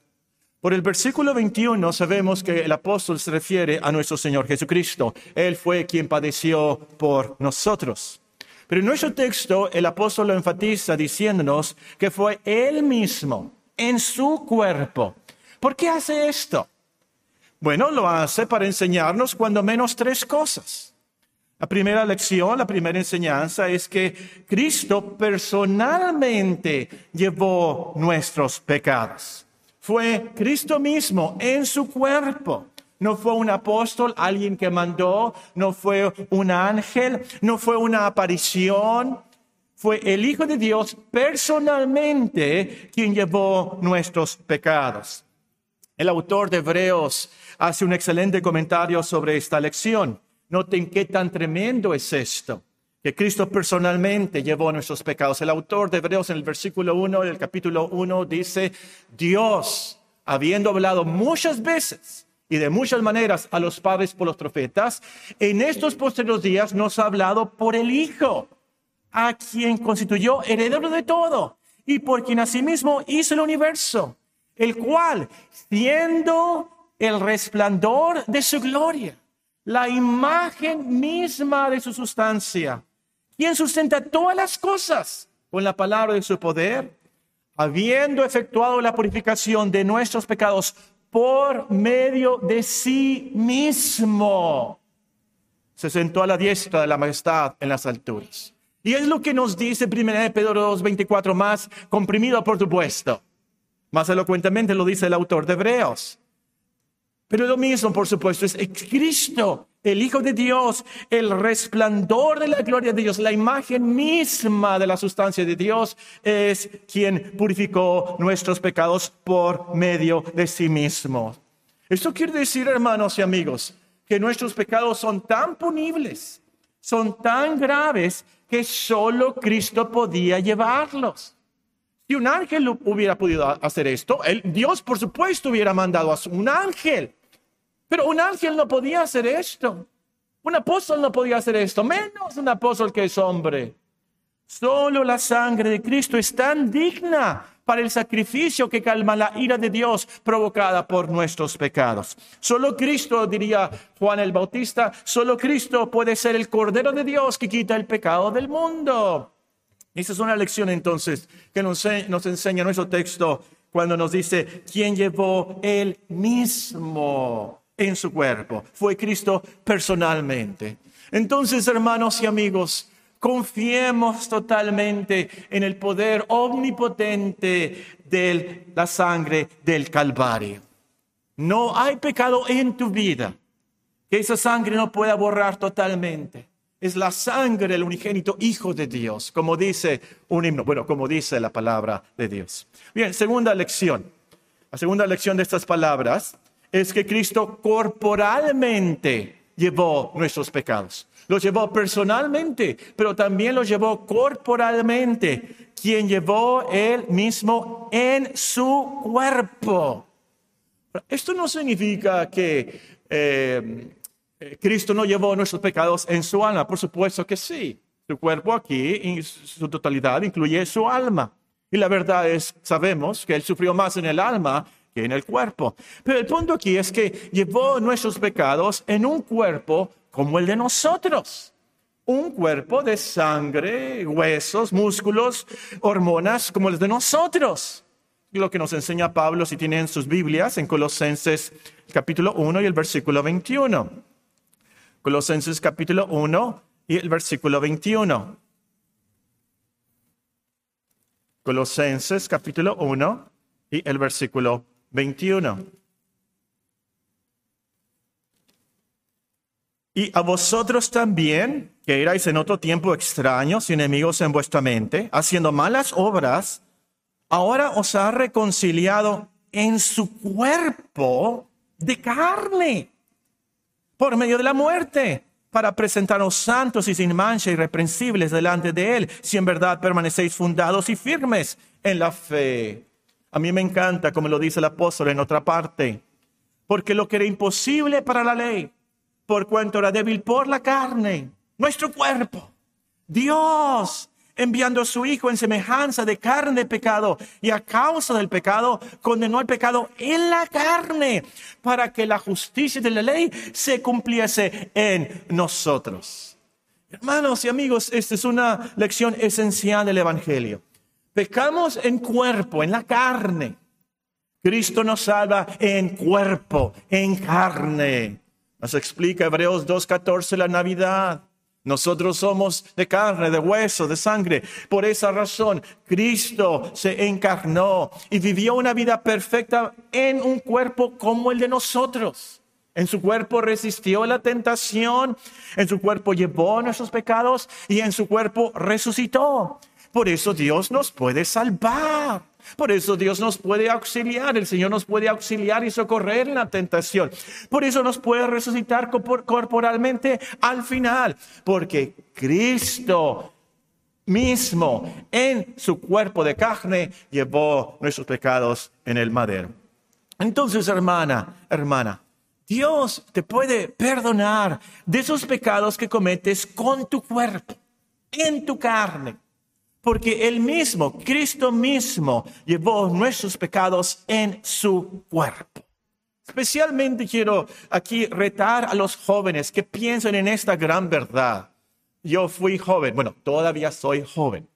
Por 0.61 0.73
el 0.73 0.81
versículo 0.81 1.33
21 1.33 1.93
sabemos 1.93 2.43
que 2.43 2.61
el 2.61 2.71
apóstol 2.71 3.19
se 3.19 3.29
refiere 3.29 3.79
a 3.81 3.91
nuestro 3.91 4.17
Señor 4.17 4.47
Jesucristo. 4.47 5.13
Él 5.35 5.55
fue 5.55 5.85
quien 5.85 6.07
padeció 6.07 6.79
por 6.97 7.35
nosotros. 7.37 8.19
Pero 8.67 8.79
en 8.79 8.87
nuestro 8.87 9.13
texto 9.13 9.69
el 9.71 9.85
apóstol 9.85 10.27
lo 10.27 10.33
enfatiza 10.33 10.97
diciéndonos 10.97 11.77
que 11.99 12.09
fue 12.09 12.39
Él 12.43 12.81
mismo 12.81 13.51
en 13.77 13.99
su 13.99 14.43
cuerpo. 14.47 15.15
¿Por 15.59 15.75
qué 15.75 15.89
hace 15.89 16.27
esto? 16.27 16.67
Bueno, 17.59 17.89
lo 17.89 18.07
hace 18.07 18.45
para 18.45 18.65
enseñarnos 18.65 19.35
cuando 19.35 19.63
menos 19.63 19.95
tres 19.95 20.25
cosas. 20.25 20.93
La 21.57 21.67
primera 21.67 22.05
lección, 22.05 22.57
la 22.57 22.67
primera 22.67 22.97
enseñanza 22.99 23.69
es 23.69 23.87
que 23.87 24.45
Cristo 24.47 25.17
personalmente 25.17 27.07
llevó 27.13 27.93
nuestros 27.95 28.59
pecados. 28.59 29.45
Fue 29.79 30.31
Cristo 30.35 30.79
mismo 30.79 31.37
en 31.39 31.65
su 31.65 31.89
cuerpo. 31.89 32.67
No 32.99 33.17
fue 33.17 33.33
un 33.33 33.49
apóstol, 33.49 34.13
alguien 34.15 34.57
que 34.57 34.69
mandó, 34.69 35.33
no 35.53 35.73
fue 35.73 36.13
un 36.29 36.51
ángel, 36.51 37.23
no 37.41 37.57
fue 37.57 37.75
una 37.77 38.05
aparición. 38.05 39.19
Fue 39.75 39.99
el 40.03 40.23
Hijo 40.23 40.45
de 40.45 40.57
Dios 40.57 40.95
personalmente 41.11 42.89
quien 42.93 43.13
llevó 43.15 43.79
nuestros 43.81 44.37
pecados. 44.37 45.24
El 45.97 46.09
autor 46.09 46.49
de 46.49 46.57
Hebreos 46.57 47.29
hace 47.57 47.85
un 47.85 47.93
excelente 47.93 48.41
comentario 48.41 49.01
sobre 49.01 49.37
esta 49.37 49.61
lección. 49.61 50.19
Noten 50.49 50.89
qué 50.89 51.05
tan 51.05 51.31
tremendo 51.31 51.93
es 51.93 52.11
esto 52.11 52.61
que 53.01 53.15
Cristo 53.15 53.47
personalmente 53.47 54.43
llevó 54.43 54.73
nuestros 54.73 55.03
pecados. 55.03 55.39
El 55.39 55.51
autor 55.51 55.89
de 55.89 55.99
Hebreos 55.99 56.29
en 56.31 56.37
el 56.37 56.43
versículo 56.43 56.95
1 56.95 57.21
del 57.21 57.37
capítulo 57.37 57.87
1 57.87 58.25
dice, 58.25 58.73
Dios, 59.15 60.01
habiendo 60.25 60.71
hablado 60.71 61.05
muchas 61.05 61.61
veces 61.61 62.27
y 62.49 62.57
de 62.57 62.69
muchas 62.69 63.01
maneras 63.01 63.47
a 63.51 63.59
los 63.59 63.79
padres 63.79 64.13
por 64.13 64.27
los 64.27 64.35
profetas, 64.35 65.01
en 65.39 65.61
estos 65.61 65.95
posteriores 65.95 66.41
días 66.41 66.73
nos 66.73 66.99
ha 66.99 67.05
hablado 67.05 67.51
por 67.51 67.75
el 67.75 67.89
Hijo, 67.89 68.49
a 69.11 69.35
quien 69.35 69.77
constituyó 69.77 70.43
heredero 70.43 70.89
de 70.89 71.03
todo 71.03 71.57
y 71.85 71.99
por 71.99 72.25
quien 72.25 72.39
asimismo 72.39 73.01
hizo 73.07 73.35
el 73.35 73.39
universo, 73.39 74.17
el 74.55 74.75
cual, 74.75 75.27
siendo 75.69 76.91
el 76.97 77.19
resplandor 77.19 78.25
de 78.25 78.41
su 78.41 78.59
gloria, 78.59 79.15
la 79.63 79.89
imagen 79.89 80.99
misma 80.99 81.69
de 81.69 81.79
su 81.79 81.93
sustancia, 81.93 82.83
quien 83.37 83.55
sustenta 83.55 84.01
todas 84.01 84.35
las 84.35 84.57
cosas 84.57 85.27
con 85.49 85.63
la 85.63 85.75
palabra 85.75 86.13
de 86.13 86.21
su 86.21 86.39
poder, 86.39 86.97
habiendo 87.57 88.23
efectuado 88.23 88.81
la 88.81 88.93
purificación 88.93 89.71
de 89.71 89.83
nuestros 89.83 90.25
pecados 90.25 90.75
por 91.09 91.71
medio 91.71 92.37
de 92.37 92.61
sí 92.61 93.31
mismo, 93.33 94.79
se 95.73 95.89
sentó 95.89 96.23
a 96.23 96.27
la 96.27 96.37
diestra 96.37 96.81
de 96.81 96.87
la 96.87 96.97
majestad 96.97 97.55
en 97.59 97.69
las 97.69 97.85
alturas. 97.85 98.53
Y 98.83 98.93
es 98.93 99.07
lo 99.07 99.21
que 99.21 99.33
nos 99.33 99.57
dice 99.57 99.85
1 99.85 100.33
Pedro 100.33 100.77
2.24 100.77 101.33
más, 101.33 101.69
comprimido 101.89 102.43
por 102.43 102.59
supuesto. 102.59 103.21
Más 103.95 104.09
elocuentemente 104.09 104.75
lo 104.75 104.83
dice 104.83 105.07
el 105.07 105.13
autor 105.13 105.45
de 105.45 105.53
Hebreos. 105.53 106.19
Pero 107.29 107.47
lo 107.47 107.55
mismo, 107.55 107.93
por 107.93 108.05
supuesto, 108.05 108.45
es 108.45 108.57
Cristo, 108.89 109.69
el 109.81 110.01
Hijo 110.01 110.19
de 110.19 110.33
Dios, 110.33 110.83
el 111.09 111.29
resplandor 111.29 112.41
de 112.41 112.49
la 112.49 112.61
gloria 112.61 112.91
de 112.91 113.03
Dios, 113.03 113.19
la 113.19 113.31
imagen 113.31 113.95
misma 113.95 114.77
de 114.79 114.87
la 114.87 114.97
sustancia 114.97 115.45
de 115.45 115.55
Dios, 115.55 115.95
es 116.21 116.69
quien 116.91 117.37
purificó 117.37 118.17
nuestros 118.19 118.59
pecados 118.59 119.09
por 119.23 119.73
medio 119.73 120.25
de 120.33 120.45
sí 120.45 120.67
mismo. 120.67 121.33
Esto 121.87 122.13
quiere 122.13 122.33
decir, 122.33 122.67
hermanos 122.67 123.17
y 123.17 123.21
amigos, 123.21 123.75
que 124.05 124.19
nuestros 124.19 124.53
pecados 124.53 124.97
son 124.97 125.21
tan 125.21 125.55
punibles, 125.55 126.41
son 126.81 127.17
tan 127.21 127.57
graves, 127.57 128.25
que 128.49 128.65
solo 128.65 129.33
Cristo 129.35 129.89
podía 129.89 130.39
llevarlos. 130.39 131.34
Si 132.07 132.13
un 132.13 132.27
ángel 132.27 132.67
hubiera 132.67 133.17
podido 133.17 133.47
hacer 133.63 133.87
esto, 133.87 134.23
el, 134.23 134.41
Dios 134.45 134.81
por 134.83 134.99
supuesto 134.99 135.49
hubiera 135.49 135.73
mandado 135.73 136.11
a 136.11 136.19
un 136.29 136.47
ángel. 136.47 137.15
Pero 137.87 138.05
un 138.05 138.19
ángel 138.19 138.55
no 138.55 138.67
podía 138.67 139.01
hacer 139.01 139.25
esto. 139.25 139.87
Un 140.43 140.55
apóstol 140.55 141.01
no 141.01 141.11
podía 141.11 141.37
hacer 141.37 141.55
esto, 141.55 141.83
menos 141.83 142.37
un 142.37 142.47
apóstol 142.47 142.93
que 142.93 143.05
es 143.05 143.17
hombre. 143.17 143.73
Solo 144.45 145.03
la 145.03 145.17
sangre 145.17 145.71
de 145.71 145.81
Cristo 145.81 146.19
es 146.19 146.35
tan 146.35 146.69
digna 146.69 147.43
para 147.65 147.81
el 147.81 147.89
sacrificio 147.89 148.69
que 148.69 148.83
calma 148.83 149.15
la 149.15 149.31
ira 149.35 149.57
de 149.57 149.71
Dios 149.71 150.07
provocada 150.23 150.87
por 150.87 151.09
nuestros 151.09 151.57
pecados. 151.57 152.15
Solo 152.39 152.77
Cristo, 152.77 153.25
diría 153.25 153.71
Juan 153.97 154.19
el 154.19 154.31
Bautista, 154.31 154.91
solo 155.03 155.35
Cristo 155.35 155.89
puede 155.89 156.15
ser 156.15 156.35
el 156.35 156.47
Cordero 156.47 156.91
de 156.91 157.03
Dios 157.03 157.39
que 157.39 157.49
quita 157.49 157.75
el 157.75 157.85
pecado 157.85 158.29
del 158.29 158.47
mundo. 158.47 159.34
Esa 159.95 160.11
es 160.11 160.19
una 160.19 160.35
lección 160.35 160.69
entonces 160.69 161.29
que 161.53 161.63
nos, 161.63 161.85
enseña 161.85 162.65
nuestro 162.65 162.89
texto 162.89 163.45
cuando 163.71 163.95
nos 163.95 164.11
dice, 164.11 164.63
¿quién 164.69 164.93
llevó 164.93 165.61
él 165.63 165.97
mismo 166.09 167.61
en 167.77 167.95
su 167.95 168.11
cuerpo? 168.11 168.65
Fue 168.73 168.97
Cristo 168.97 169.41
personalmente. 169.63 170.77
Entonces, 171.11 171.65
hermanos 171.69 172.21
y 172.21 172.25
amigos, 172.25 172.89
confiemos 173.19 174.27
totalmente 174.27 175.29
en 175.49 175.63
el 175.63 175.77
poder 175.77 176.25
omnipotente 176.27 177.85
de 178.03 178.67
la 178.75 178.87
sangre 178.87 179.47
del 179.63 179.89
Calvario. 179.89 180.61
No 181.37 181.77
hay 181.77 181.95
pecado 181.95 182.49
en 182.49 182.75
tu 182.75 182.89
vida 182.89 183.33
que 184.09 184.19
esa 184.19 184.35
sangre 184.35 184.75
no 184.75 184.91
pueda 184.91 185.15
borrar 185.15 185.55
totalmente 185.55 186.49
es 186.79 186.95
la 186.95 187.11
sangre 187.11 187.67
del 187.67 187.83
unigénito 187.83 188.35
Hijo 188.39 188.73
de 188.73 188.87
Dios, 188.87 189.31
como 189.31 189.57
dice 189.57 190.01
un 190.27 190.45
himno, 190.45 190.63
bueno, 190.63 190.85
como 190.85 191.07
dice 191.07 191.39
la 191.39 191.51
palabra 191.51 192.03
de 192.17 192.27
Dios. 192.27 192.67
Bien, 192.93 193.13
segunda 193.13 193.55
lección. 193.55 194.11
La 194.71 194.77
segunda 194.77 195.07
lección 195.07 195.37
de 195.37 195.43
estas 195.43 195.65
palabras 195.65 196.37
es 196.71 196.91
que 196.91 197.05
Cristo 197.05 197.59
corporalmente 197.61 199.43
llevó 199.55 200.11
nuestros 200.15 200.51
pecados. 200.51 201.07
Los 201.27 201.41
llevó 201.41 201.71
personalmente, 201.71 202.77
pero 202.95 203.15
también 203.15 203.55
los 203.55 203.67
llevó 203.67 204.05
corporalmente, 204.05 205.71
quien 205.81 206.07
llevó 206.07 206.69
él 206.71 207.05
mismo 207.09 207.89
en 207.91 208.35
su 208.35 208.99
cuerpo. 209.03 210.05
Esto 211.09 211.33
no 211.33 211.47
significa 211.47 212.29
que 212.29 212.99
eh, 213.09 213.87
Cristo 214.59 214.93
no 214.93 215.05
llevó 215.05 215.35
nuestros 215.35 215.61
pecados 215.61 216.05
en 216.09 216.23
su 216.23 216.45
alma. 216.45 216.67
Por 216.67 216.77
supuesto 216.77 217.25
que 217.25 217.37
sí. 217.37 217.79
Su 218.07 218.17
cuerpo 218.17 218.53
aquí, 218.53 218.99
en 219.01 219.23
su 219.23 219.67
totalidad, 219.67 220.21
incluye 220.21 220.63
su 220.65 220.87
alma. 220.87 221.31
Y 221.71 221.77
la 221.77 221.87
verdad 221.87 222.29
es, 222.29 222.53
sabemos 222.61 223.25
que 223.25 223.33
Él 223.33 223.41
sufrió 223.41 223.73
más 223.73 223.97
en 223.97 224.05
el 224.05 224.19
alma 224.19 224.65
que 224.93 225.03
en 225.03 225.11
el 225.11 225.25
cuerpo. 225.25 225.75
Pero 226.03 226.19
el 226.19 226.25
punto 226.25 226.53
aquí 226.53 226.77
es 226.77 226.91
que 226.91 227.29
llevó 227.31 227.79
nuestros 227.79 228.19
pecados 228.19 228.83
en 228.85 229.05
un 229.05 229.23
cuerpo 229.23 229.89
como 230.11 230.37
el 230.37 230.45
de 230.45 230.55
nosotros. 230.55 231.53
Un 232.05 232.31
cuerpo 232.31 232.83
de 232.83 232.95
sangre, 232.95 234.05
huesos, 234.05 234.71
músculos, 234.71 235.47
hormonas 235.81 236.51
como 236.51 236.69
el 236.69 236.77
de 236.77 236.87
nosotros. 236.87 237.83
Lo 238.31 238.51
que 238.51 238.59
nos 238.59 238.73
enseña 238.73 239.13
Pablo 239.13 239.45
si 239.45 239.57
tienen 239.57 239.87
sus 239.87 240.07
Biblias 240.07 240.59
en 240.59 240.67
Colosenses 240.67 241.51
capítulo 241.91 242.33
1 242.33 242.61
y 242.61 242.65
el 242.65 242.73
versículo 242.73 243.23
21. 243.23 244.14
Colosenses 245.05 245.61
capítulo 245.61 246.07
1 246.07 246.63
y 246.87 246.97
el 246.97 247.09
versículo 247.09 247.61
21. 247.61 248.37
Colosenses 251.43 252.27
capítulo 252.27 252.75
1 252.77 253.31
y 253.69 253.87
el 253.87 253.99
versículo 253.99 254.65
21. 254.89 255.63
Y 259.93 260.09
a 260.11 260.21
vosotros 260.21 260.89
también, 260.89 261.77
que 261.85 262.01
erais 262.01 262.25
en 262.25 262.37
otro 262.37 262.59
tiempo 262.59 262.95
extraños 262.95 263.69
y 263.69 263.73
enemigos 263.73 264.19
en 264.21 264.31
vuestra 264.31 264.59
mente, 264.61 265.09
haciendo 265.11 265.51
malas 265.51 265.93
obras, 265.95 266.63
ahora 267.29 267.69
os 267.75 267.93
ha 267.93 268.09
reconciliado 268.09 269.29
en 269.51 269.79
su 269.79 270.19
cuerpo 270.19 271.47
de 271.77 272.01
carne 272.01 272.94
por 273.97 274.15
medio 274.17 274.37
de 274.37 274.43
la 274.43 274.53
muerte 274.53 275.23
para 275.49 275.73
presentaros 275.73 276.35
santos 276.35 276.87
y 276.89 276.95
sin 276.95 277.15
mancha 277.15 277.49
irreprensibles 277.49 278.31
delante 278.31 278.73
de 278.73 278.97
Él, 278.97 279.09
si 279.21 279.37
en 279.37 279.45
verdad 279.45 279.79
permanecéis 279.79 280.35
fundados 280.35 280.89
y 280.89 280.95
firmes 280.97 281.57
en 281.81 281.99
la 281.99 282.11
fe. 282.11 282.85
A 283.31 283.39
mí 283.39 283.51
me 283.53 283.61
encanta, 283.61 284.11
como 284.11 284.27
lo 284.27 284.37
dice 284.37 284.59
el 284.59 284.65
apóstol 284.65 285.09
en 285.09 285.19
otra 285.19 285.45
parte, 285.45 286.01
porque 286.67 286.93
lo 286.93 287.07
que 287.07 287.17
era 287.17 287.25
imposible 287.25 288.01
para 288.01 288.23
la 288.23 288.35
ley, 288.35 288.71
por 289.25 289.47
cuanto 289.47 289.79
era 289.79 289.91
débil 289.91 290.21
por 290.21 290.47
la 290.47 290.61
carne, 290.61 291.29
nuestro 291.57 291.91
cuerpo, 291.91 292.51
Dios 293.07 294.09
enviando 294.35 294.81
a 294.81 294.85
su 294.85 295.05
Hijo 295.05 295.29
en 295.29 295.37
semejanza 295.37 296.05
de 296.05 296.17
carne 296.17 296.61
de 296.61 296.65
pecado 296.65 297.17
y 297.41 297.49
a 297.49 297.59
causa 297.59 298.13
del 298.13 298.29
pecado 298.29 298.79
condenó 299.01 299.39
el 299.39 299.45
pecado 299.45 299.89
en 299.97 300.29
la 300.29 300.47
carne 300.47 301.23
para 301.61 301.91
que 301.91 302.05
la 302.05 302.19
justicia 302.19 302.81
de 302.81 302.91
la 302.91 303.01
ley 303.01 303.31
se 303.53 303.81
cumpliese 303.81 304.71
en 304.73 305.23
nosotros. 305.29 306.37
Hermanos 306.89 307.43
y 307.45 307.49
amigos, 307.49 307.91
esta 307.91 308.15
es 308.15 308.25
una 308.25 308.73
lección 308.77 309.15
esencial 309.19 309.85
del 309.85 309.97
Evangelio. 309.97 310.61
Pecamos 311.13 311.79
en 311.83 311.99
cuerpo, 311.99 312.63
en 312.63 312.71
la 312.71 312.83
carne. 312.83 313.55
Cristo 314.43 314.83
nos 314.83 315.01
salva 315.01 315.47
en 315.59 315.89
cuerpo, 315.95 316.73
en 316.89 317.15
carne. 317.15 318.19
Nos 318.59 318.73
explica 318.73 319.25
Hebreos 319.25 319.65
2.14 319.65 320.37
la 320.37 320.47
Navidad. 320.47 321.23
Nosotros 321.65 322.17
somos 322.17 322.63
de 322.75 322.87
carne, 322.87 323.31
de 323.31 323.39
hueso, 323.39 323.87
de 323.87 323.97
sangre. 323.97 324.43
Por 324.69 324.85
esa 324.85 325.11
razón, 325.11 325.63
Cristo 325.85 326.71
se 326.75 327.07
encarnó 327.07 327.89
y 328.11 328.19
vivió 328.19 328.53
una 328.53 328.73
vida 328.73 329.01
perfecta 329.01 329.73
en 329.91 330.21
un 330.21 330.39
cuerpo 330.39 330.97
como 330.97 331.31
el 331.31 331.39
de 331.39 331.47
nosotros. 331.47 332.41
En 332.75 332.85
su 332.85 333.01
cuerpo 333.01 333.41
resistió 333.41 334.05
la 334.05 334.19
tentación, 334.19 335.17
en 335.55 335.67
su 335.67 335.81
cuerpo 335.81 336.13
llevó 336.13 336.61
nuestros 336.61 336.91
pecados 336.91 337.49
y 337.67 337.79
en 337.79 337.91
su 337.91 338.07
cuerpo 338.07 338.51
resucitó. 338.53 339.59
Por 339.95 340.09
eso 340.09 340.33
Dios 340.33 340.71
nos 340.71 340.91
puede 340.91 341.23
salvar. 341.23 342.21
Por 342.57 342.69
eso 342.69 342.97
Dios 342.97 343.21
nos 343.21 343.37
puede 343.37 343.69
auxiliar, 343.69 344.35
el 344.35 344.45
Señor 344.45 344.69
nos 344.69 344.83
puede 344.83 345.07
auxiliar 345.07 345.63
y 345.63 345.71
socorrer 345.71 346.27
en 346.27 346.35
la 346.35 346.49
tentación. 346.49 347.09
Por 347.47 347.63
eso 347.63 347.81
nos 347.81 347.97
puede 347.97 348.27
resucitar 348.27 348.89
corporalmente 348.91 350.19
al 350.41 350.63
final, 350.63 351.15
porque 351.45 351.93
Cristo 352.13 353.31
mismo 354.05 354.93
en 355.09 355.53
su 355.55 355.79
cuerpo 355.79 356.25
de 356.25 356.35
carne 356.35 356.91
llevó 357.09 357.77
nuestros 357.79 358.05
pecados 358.05 358.73
en 358.83 358.97
el 358.97 359.11
madero. 359.11 359.47
Entonces, 360.19 360.67
hermana, 360.67 361.37
hermana, 361.49 362.01
Dios 362.45 363.05
te 363.13 363.23
puede 363.23 363.69
perdonar 363.69 364.59
de 364.85 364.99
esos 364.99 365.25
pecados 365.25 365.77
que 365.77 365.87
cometes 365.87 366.45
con 366.45 366.85
tu 366.89 367.01
cuerpo, 367.01 367.55
en 368.11 368.45
tu 368.45 368.59
carne 368.59 369.23
porque 369.85 370.27
Él 370.27 370.39
mismo, 370.39 370.97
Cristo 370.97 371.51
mismo, 371.51 372.25
llevó 372.43 372.89
nuestros 372.89 373.37
pecados 373.37 374.03
en 374.07 374.39
su 374.43 375.03
cuerpo. 375.07 375.63
Especialmente 376.27 377.07
quiero 377.07 377.47
aquí 377.69 378.07
retar 378.07 378.65
a 378.65 378.73
los 378.73 378.95
jóvenes 378.95 379.51
que 379.51 379.61
piensen 379.61 380.15
en 380.15 380.27
esta 380.27 380.55
gran 380.55 380.89
verdad. 380.89 381.51
Yo 382.01 382.27
fui 382.27 382.57
joven, 382.57 382.95
bueno, 382.95 383.13
todavía 383.23 383.71
soy 383.71 384.03
joven. 384.03 384.47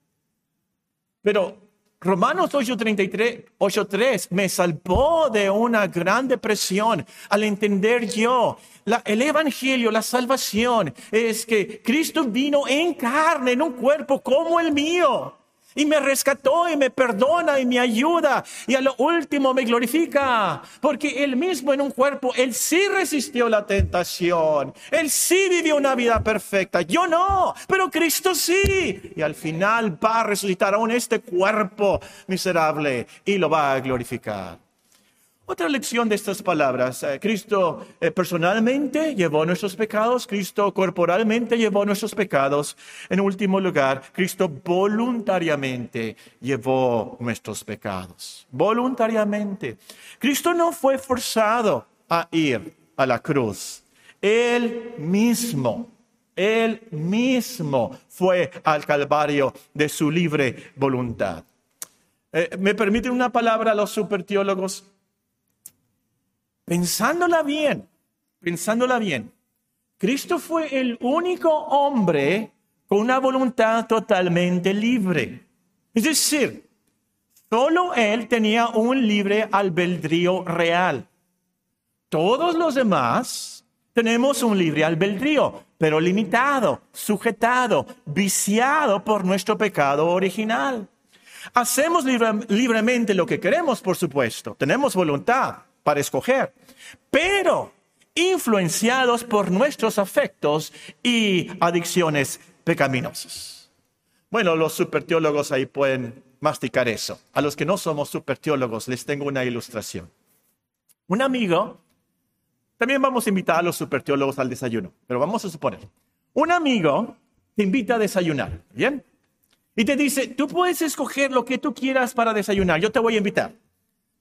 Pero 1.22 1.58
Romanos 2.02 2.54
8:33, 2.54 4.28
me 4.32 4.48
salvó 4.48 5.30
de 5.30 5.50
una 5.50 5.86
gran 5.88 6.30
depresión 6.30 7.06
al 7.28 7.44
entender 7.44 8.10
yo 8.10 8.58
el 9.04 9.22
Evangelio, 9.22 9.92
la 9.92 10.02
salvación, 10.02 10.94
es 11.12 11.46
que 11.46 11.82
Cristo 11.82 12.24
vino 12.24 12.68
en 12.68 12.94
carne, 12.94 13.52
en 13.52 13.62
un 13.62 13.74
cuerpo 13.74 14.24
como 14.24 14.62
el 14.62 14.72
mío. 14.72 15.39
Y 15.76 15.86
me 15.86 16.00
rescató 16.00 16.68
y 16.70 16.78
me 16.78 16.90
perdona 16.90 17.60
y 17.60 17.66
me 17.66 17.80
ayuda. 17.80 18.44
Y 18.68 18.76
a 18.76 18.82
lo 18.82 18.96
último 18.98 19.54
me 19.54 19.64
glorifica. 19.64 20.62
Porque 20.82 21.24
él 21.24 21.36
mismo 21.36 21.74
en 21.74 21.82
un 21.82 21.92
cuerpo, 21.92 22.34
él 22.36 22.54
sí 22.54 22.88
resistió 22.88 23.50
la 23.50 23.66
tentación. 23.66 24.74
Él 24.92 25.10
sí 25.10 25.48
vivió 25.50 25.76
una 25.76 25.96
vida 25.96 26.24
perfecta. 26.24 26.82
Yo 26.82 27.08
no, 27.08 27.54
pero 27.68 27.90
Cristo 27.90 28.34
sí. 28.36 29.14
Y 29.16 29.22
al 29.22 29.36
final 29.36 30.04
va 30.04 30.22
a 30.22 30.24
resucitar 30.24 30.74
aún 30.74 30.92
este 30.92 31.22
cuerpo 31.22 32.00
miserable 32.28 33.08
y 33.26 33.38
lo 33.38 33.50
va 33.50 33.74
a 33.74 33.80
glorificar. 33.80 34.69
Otra 35.52 35.68
lección 35.68 36.08
de 36.08 36.14
estas 36.14 36.44
palabras, 36.44 37.02
eh, 37.02 37.20
Cristo 37.20 37.84
eh, 38.00 38.12
personalmente 38.12 39.16
llevó 39.16 39.48
nuestros 39.48 39.76
pecados, 39.76 40.28
Cristo 40.28 40.72
corporalmente 40.76 41.58
llevó 41.58 41.84
nuestros 41.86 42.14
pecados. 42.14 42.78
En 43.10 43.20
último 43.20 43.60
lugar, 43.60 44.04
Cristo 44.14 44.48
voluntariamente 44.48 46.16
llevó 46.40 47.18
nuestros 47.20 47.64
pecados. 47.64 48.46
Voluntariamente. 48.52 49.80
Cristo 50.20 50.54
no 50.54 50.72
fue 50.72 51.00
forzado 51.00 51.84
a 52.08 52.28
ir 52.30 52.72
a 52.96 53.08
la 53.08 53.18
cruz. 53.18 53.82
Él 54.22 54.94
mismo, 55.00 55.90
él 56.36 56.80
mismo 56.92 57.98
fue 58.08 58.52
al 58.64 58.86
Calvario 58.86 59.52
de 59.74 59.90
su 59.90 60.12
libre 60.12 60.74
voluntad. 60.76 61.44
Eh, 62.32 62.56
¿Me 62.60 62.76
permite 62.76 63.10
una 63.10 63.32
palabra 63.32 63.72
a 63.72 63.76
los 63.76 63.90
superteólogos? 63.90 64.86
Pensándola 66.70 67.42
bien, 67.42 67.90
pensándola 68.40 69.00
bien, 69.00 69.34
Cristo 69.98 70.38
fue 70.38 70.80
el 70.80 71.00
único 71.02 71.50
hombre 71.50 72.52
con 72.88 73.00
una 73.00 73.18
voluntad 73.18 73.88
totalmente 73.88 74.72
libre. 74.72 75.48
Es 75.96 76.04
decir, 76.04 76.70
solo 77.50 77.96
Él 77.96 78.28
tenía 78.28 78.68
un 78.68 79.08
libre 79.08 79.50
albedrío 79.52 80.44
real. 80.44 81.08
Todos 82.08 82.54
los 82.54 82.76
demás 82.76 83.66
tenemos 83.92 84.44
un 84.44 84.56
libre 84.56 84.86
albedrío, 84.86 85.64
pero 85.80 86.00
limitado, 86.00 86.84
sujetado, 86.94 87.88
viciado 88.06 89.04
por 89.04 89.26
nuestro 89.26 89.58
pecado 89.58 90.08
original. 90.08 90.88
Hacemos 91.52 92.06
libremente 92.06 93.16
lo 93.16 93.26
que 93.26 93.40
queremos, 93.40 93.82
por 93.82 93.98
supuesto. 93.98 94.54
Tenemos 94.54 94.94
voluntad 94.94 95.64
para 95.82 96.02
escoger, 96.02 96.54
pero 97.10 97.74
influenciados 98.16 99.24
por 99.24 99.52
nuestros 99.52 99.98
afectos 99.98 100.74
y 101.04 101.48
adicciones 101.60 102.40
pecaminosas. 102.64 103.72
Bueno, 104.30 104.56
los 104.56 104.74
superteólogos 104.74 105.52
ahí 105.52 105.66
pueden 105.66 106.24
masticar 106.40 106.88
eso. 106.88 107.20
A 107.34 107.42
los 107.42 107.56
que 107.56 107.66
no 107.66 107.78
somos 107.78 108.10
superteólogos 108.10 108.88
les 108.88 109.06
tengo 109.06 109.26
una 109.26 109.44
ilustración. 109.44 110.10
Un 111.08 111.22
amigo, 111.22 111.80
también 112.78 113.02
vamos 113.02 113.26
a 113.26 113.30
invitar 113.30 113.58
a 113.58 113.62
los 113.62 113.76
superteólogos 113.76 114.38
al 114.38 114.50
desayuno, 114.50 114.94
pero 115.08 115.20
vamos 115.20 115.44
a 115.44 115.50
suponer, 115.50 115.80
un 116.34 116.52
amigo 116.52 117.16
te 117.56 117.64
invita 117.64 117.96
a 117.96 117.98
desayunar, 117.98 118.62
¿bien? 118.72 119.04
Y 119.76 119.86
te 119.86 119.96
dice, 119.96 120.28
tú 120.28 120.48
puedes 120.48 120.82
escoger 120.82 121.32
lo 121.32 121.46
que 121.46 121.58
tú 121.58 121.74
quieras 121.74 122.14
para 122.14 122.34
desayunar, 122.34 122.80
yo 122.80 122.92
te 122.92 123.00
voy 123.00 123.16
a 123.16 123.18
invitar. 123.18 123.54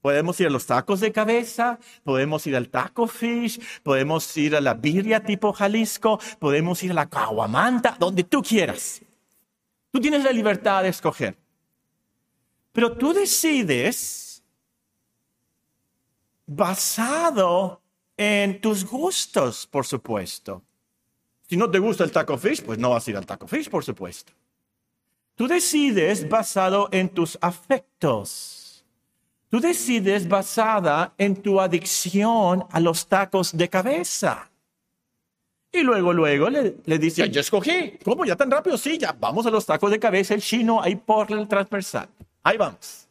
Podemos 0.00 0.38
ir 0.40 0.46
a 0.46 0.50
los 0.50 0.66
tacos 0.66 1.00
de 1.00 1.12
cabeza, 1.12 1.78
podemos 2.04 2.46
ir 2.46 2.54
al 2.54 2.68
taco 2.68 3.08
fish, 3.08 3.60
podemos 3.82 4.36
ir 4.36 4.54
a 4.54 4.60
la 4.60 4.74
birria 4.74 5.24
tipo 5.24 5.52
Jalisco, 5.52 6.20
podemos 6.38 6.82
ir 6.84 6.92
a 6.92 6.94
la 6.94 7.08
caguamanta, 7.08 7.96
donde 7.98 8.22
tú 8.22 8.40
quieras. 8.42 9.02
Tú 9.90 10.00
tienes 10.00 10.22
la 10.22 10.30
libertad 10.30 10.82
de 10.84 10.90
escoger. 10.90 11.36
Pero 12.72 12.96
tú 12.96 13.12
decides 13.12 14.44
basado 16.46 17.82
en 18.16 18.60
tus 18.60 18.84
gustos, 18.84 19.66
por 19.66 19.84
supuesto. 19.84 20.62
Si 21.48 21.56
no 21.56 21.68
te 21.68 21.80
gusta 21.80 22.04
el 22.04 22.12
taco 22.12 22.38
fish, 22.38 22.62
pues 22.62 22.78
no 22.78 22.90
vas 22.90 23.06
a 23.06 23.10
ir 23.10 23.16
al 23.16 23.26
taco 23.26 23.48
fish, 23.48 23.68
por 23.68 23.84
supuesto. 23.84 24.32
Tú 25.34 25.48
decides 25.48 26.28
basado 26.28 26.88
en 26.92 27.08
tus 27.08 27.36
afectos 27.40 28.67
Tú 29.48 29.60
decides 29.60 30.28
basada 30.28 31.14
en 31.16 31.36
tu 31.36 31.60
adicción 31.60 32.64
a 32.70 32.80
los 32.80 33.06
tacos 33.06 33.56
de 33.56 33.68
cabeza. 33.68 34.50
Y 35.72 35.80
luego, 35.82 36.12
luego 36.12 36.50
le, 36.50 36.76
le 36.84 36.98
dice, 36.98 37.28
yo 37.30 37.40
escogí. 37.40 37.98
¿Cómo? 38.04 38.24
¿Ya 38.24 38.36
tan 38.36 38.50
rápido? 38.50 38.76
Sí, 38.76 38.98
ya 38.98 39.16
vamos 39.18 39.46
a 39.46 39.50
los 39.50 39.64
tacos 39.64 39.90
de 39.90 39.98
cabeza, 39.98 40.34
el 40.34 40.42
chino, 40.42 40.82
ahí 40.82 40.96
por 40.96 41.32
el 41.32 41.48
transversal. 41.48 42.08
Ahí 42.42 42.56
vamos. 42.56 43.06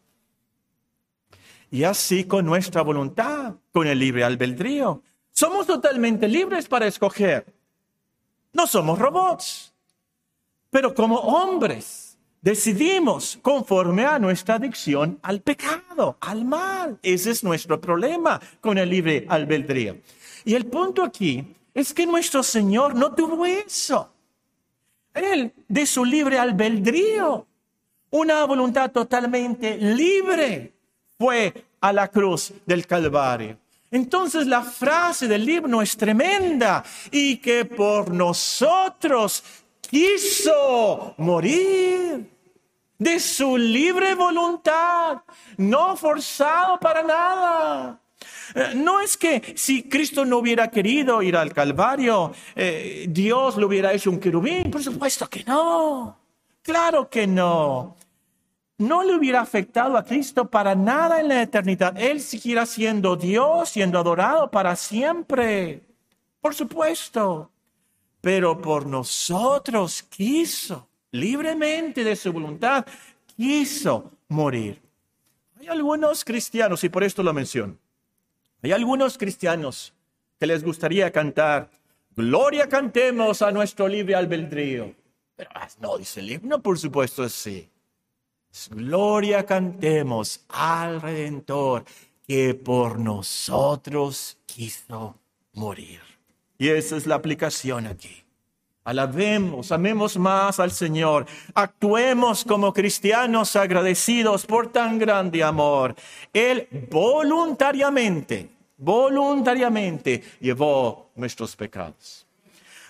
Y 1.69 1.83
así 1.83 2.23
con 2.23 2.45
nuestra 2.45 2.81
voluntad, 2.81 3.55
con 3.71 3.87
el 3.87 3.99
libre 3.99 4.23
albedrío. 4.23 5.01
Somos 5.31 5.67
totalmente 5.67 6.27
libres 6.27 6.67
para 6.67 6.87
escoger. 6.87 7.45
No 8.53 8.65
somos 8.65 8.97
robots. 8.97 9.73
Pero 10.69 10.93
como 10.93 11.17
hombres, 11.17 12.06
decidimos 12.41 13.39
conforme 13.41 14.05
a 14.05 14.19
nuestra 14.19 14.55
adicción 14.55 15.19
al 15.21 15.41
pecado, 15.41 16.17
al 16.21 16.45
mal. 16.45 16.99
Ese 17.01 17.31
es 17.31 17.43
nuestro 17.43 17.79
problema 17.79 18.39
con 18.61 18.77
el 18.77 18.89
libre 18.89 19.25
albedrío. 19.29 19.97
Y 20.45 20.55
el 20.55 20.65
punto 20.65 21.03
aquí 21.03 21.55
es 21.73 21.93
que 21.93 22.05
nuestro 22.05 22.43
Señor 22.43 22.95
no 22.95 23.13
tuvo 23.13 23.45
eso. 23.45 24.11
Él, 25.13 25.53
de 25.67 25.85
su 25.85 26.05
libre 26.05 26.37
albedrío, 26.37 27.45
una 28.11 28.45
voluntad 28.45 28.91
totalmente 28.91 29.77
libre, 29.77 30.73
fue 31.17 31.65
a 31.81 31.91
la 31.91 32.07
cruz 32.07 32.53
del 32.65 32.85
Calvario. 32.85 33.57
Entonces 33.89 34.47
la 34.47 34.63
frase 34.63 35.27
del 35.27 35.49
himno 35.49 35.81
es 35.81 35.95
tremenda 35.95 36.83
y 37.09 37.37
que 37.37 37.65
por 37.65 38.11
nosotros 38.11 39.43
quiso 39.89 41.13
morir 41.17 42.29
de 42.97 43.19
su 43.19 43.57
libre 43.57 44.15
voluntad, 44.15 45.21
no 45.57 45.95
forzado 45.95 46.79
para 46.79 47.03
nada. 47.03 47.99
Eh, 48.55 48.73
no 48.75 48.99
es 48.99 49.17
que 49.17 49.53
si 49.55 49.83
Cristo 49.83 50.25
no 50.25 50.37
hubiera 50.37 50.69
querido 50.69 51.21
ir 51.21 51.35
al 51.35 51.53
Calvario, 51.53 52.33
eh, 52.55 53.05
Dios 53.09 53.57
lo 53.57 53.67
hubiera 53.67 53.93
hecho 53.93 54.09
un 54.09 54.19
querubín. 54.19 54.71
Por 54.71 54.83
supuesto 54.83 55.29
que 55.29 55.43
no. 55.43 56.17
Claro 56.61 57.09
que 57.09 57.27
no. 57.27 57.95
No 58.79 59.03
le 59.03 59.15
hubiera 59.15 59.41
afectado 59.41 59.97
a 59.97 60.03
Cristo 60.03 60.49
para 60.49 60.75
nada 60.75 61.19
en 61.19 61.29
la 61.29 61.41
eternidad. 61.41 61.97
Él 61.97 62.21
siguiera 62.21 62.65
siendo 62.65 63.15
Dios, 63.15 63.69
siendo 63.69 63.99
adorado 63.99 64.51
para 64.51 64.75
siempre. 64.75 65.81
Por 66.41 66.53
supuesto. 66.53 67.51
Pero 68.27 68.61
por 68.61 68.85
nosotros 68.85 70.03
quiso, 70.03 70.89
libremente 71.11 72.03
de 72.03 72.13
su 72.13 72.33
voluntad, 72.33 72.85
quiso 73.37 74.11
morir. 74.27 74.81
Hay 75.57 75.67
algunos 75.69 76.25
cristianos, 76.25 76.83
y 76.83 76.89
por 76.89 77.05
esto 77.05 77.23
lo 77.23 77.31
menciono, 77.31 77.77
hay 78.61 78.73
algunos 78.73 79.17
cristianos 79.17 79.93
que 80.37 80.45
les 80.45 80.61
gustaría 80.61 81.09
cantar, 81.09 81.69
Gloria 82.17 82.67
cantemos 82.67 83.41
a 83.41 83.49
nuestro 83.49 83.87
libre 83.87 84.15
albedrío. 84.15 84.93
Pero 85.37 85.49
ah, 85.55 85.69
no, 85.79 85.97
dice 85.97 86.19
el 86.19 86.29
himno, 86.29 86.61
por 86.61 86.77
supuesto, 86.77 87.29
sí. 87.29 87.69
Gloria 88.71 89.45
cantemos 89.45 90.43
al 90.49 91.01
Redentor 91.01 91.85
que 92.27 92.55
por 92.55 92.99
nosotros 92.99 94.37
quiso 94.45 95.15
morir. 95.53 96.16
Y 96.57 96.69
esa 96.69 96.97
es 96.97 97.05
la 97.05 97.15
aplicación 97.15 97.87
aquí. 97.87 98.23
Alabemos, 98.83 99.71
amemos 99.71 100.17
más 100.17 100.59
al 100.59 100.71
Señor. 100.71 101.25
Actuemos 101.53 102.45
como 102.45 102.73
cristianos 102.73 103.55
agradecidos 103.55 104.45
por 104.45 104.71
tan 104.71 104.97
grande 104.97 105.43
amor. 105.43 105.93
Él 106.33 106.67
voluntariamente 106.89 108.57
voluntariamente 108.77 110.23
llevó 110.39 111.09
nuestros 111.15 111.55
pecados. 111.55 112.25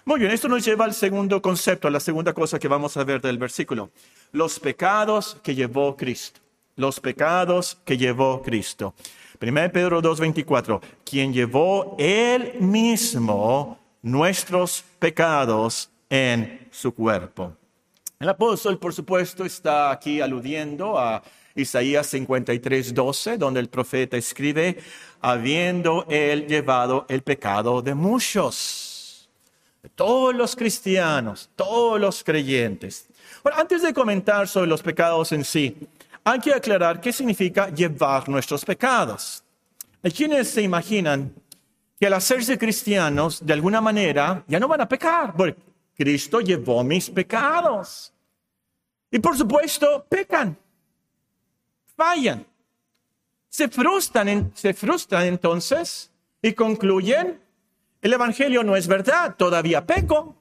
Muy 0.05 0.19
bien, 0.19 0.31
esto 0.31 0.47
nos 0.47 0.63
lleva 0.63 0.85
al 0.85 0.93
segundo 0.93 1.41
concepto, 1.41 1.87
a 1.87 1.91
la 1.91 1.99
segunda 1.99 2.33
cosa 2.33 2.59
que 2.59 2.67
vamos 2.67 2.95
a 2.95 3.03
ver 3.03 3.21
del 3.21 3.37
versículo. 3.37 3.89
Los 4.31 4.59
pecados 4.59 5.37
que 5.43 5.55
llevó 5.55 5.97
Cristo. 5.97 6.39
Los 6.75 6.99
pecados 6.99 7.77
que 7.83 7.97
llevó 7.97 8.41
Cristo. 8.41 8.93
1 9.39 9.71
Pedro 9.71 10.01
2.24, 10.01 10.81
quien 11.03 11.31
llevó 11.31 11.95
él 11.99 12.55
mismo 12.59 13.77
nuestros 14.01 14.83
pecados 14.97 15.91
en 16.09 16.67
su 16.71 16.93
cuerpo. 16.93 17.53
El 18.19 18.29
apóstol, 18.29 18.79
por 18.79 18.93
supuesto, 18.93 19.45
está 19.45 19.91
aquí 19.91 20.21
aludiendo 20.21 20.97
a 20.97 21.21
Isaías 21.53 22.07
53, 22.07 22.93
12, 22.93 23.37
donde 23.37 23.59
el 23.59 23.69
profeta 23.69 24.17
escribe, 24.17 24.77
habiendo 25.21 26.05
él 26.09 26.47
llevado 26.47 27.05
el 27.09 27.21
pecado 27.21 27.83
de 27.83 27.93
muchos, 27.93 29.29
de 29.83 29.89
todos 29.89 30.33
los 30.33 30.55
cristianos, 30.55 31.49
todos 31.55 31.99
los 31.99 32.23
creyentes. 32.23 33.07
Bueno, 33.43 33.59
antes 33.59 33.83
de 33.83 33.93
comentar 33.93 34.47
sobre 34.47 34.67
los 34.67 34.81
pecados 34.81 35.31
en 35.31 35.43
sí, 35.43 35.77
hay 36.29 36.39
que 36.39 36.53
aclarar 36.53 36.99
qué 36.99 37.13
significa 37.13 37.69
llevar 37.69 38.27
nuestros 38.27 38.65
pecados. 38.65 39.43
Hay 40.03 40.11
quienes 40.11 40.49
se 40.49 40.61
imaginan 40.61 41.33
que 41.97 42.05
al 42.05 42.13
hacerse 42.13 42.57
cristianos, 42.57 43.45
de 43.45 43.53
alguna 43.53 43.79
manera, 43.79 44.43
ya 44.45 44.59
no 44.59 44.67
van 44.67 44.81
a 44.81 44.89
pecar, 44.89 45.33
porque 45.33 45.55
Cristo 45.95 46.41
llevó 46.41 46.83
mis 46.83 47.09
pecados. 47.09 48.13
Y 49.09 49.19
por 49.19 49.37
supuesto, 49.37 50.05
pecan 50.09 50.57
fallan. 51.95 52.45
Se 53.49 53.69
frustran, 53.69 54.51
se 54.53 54.73
frustran 54.73 55.25
entonces 55.25 56.11
y 56.41 56.51
concluyen, 56.51 57.41
el 58.01 58.13
Evangelio 58.13 58.63
no 58.63 58.75
es 58.75 58.85
verdad, 58.85 59.35
todavía 59.37 59.85
peco. 59.85 60.35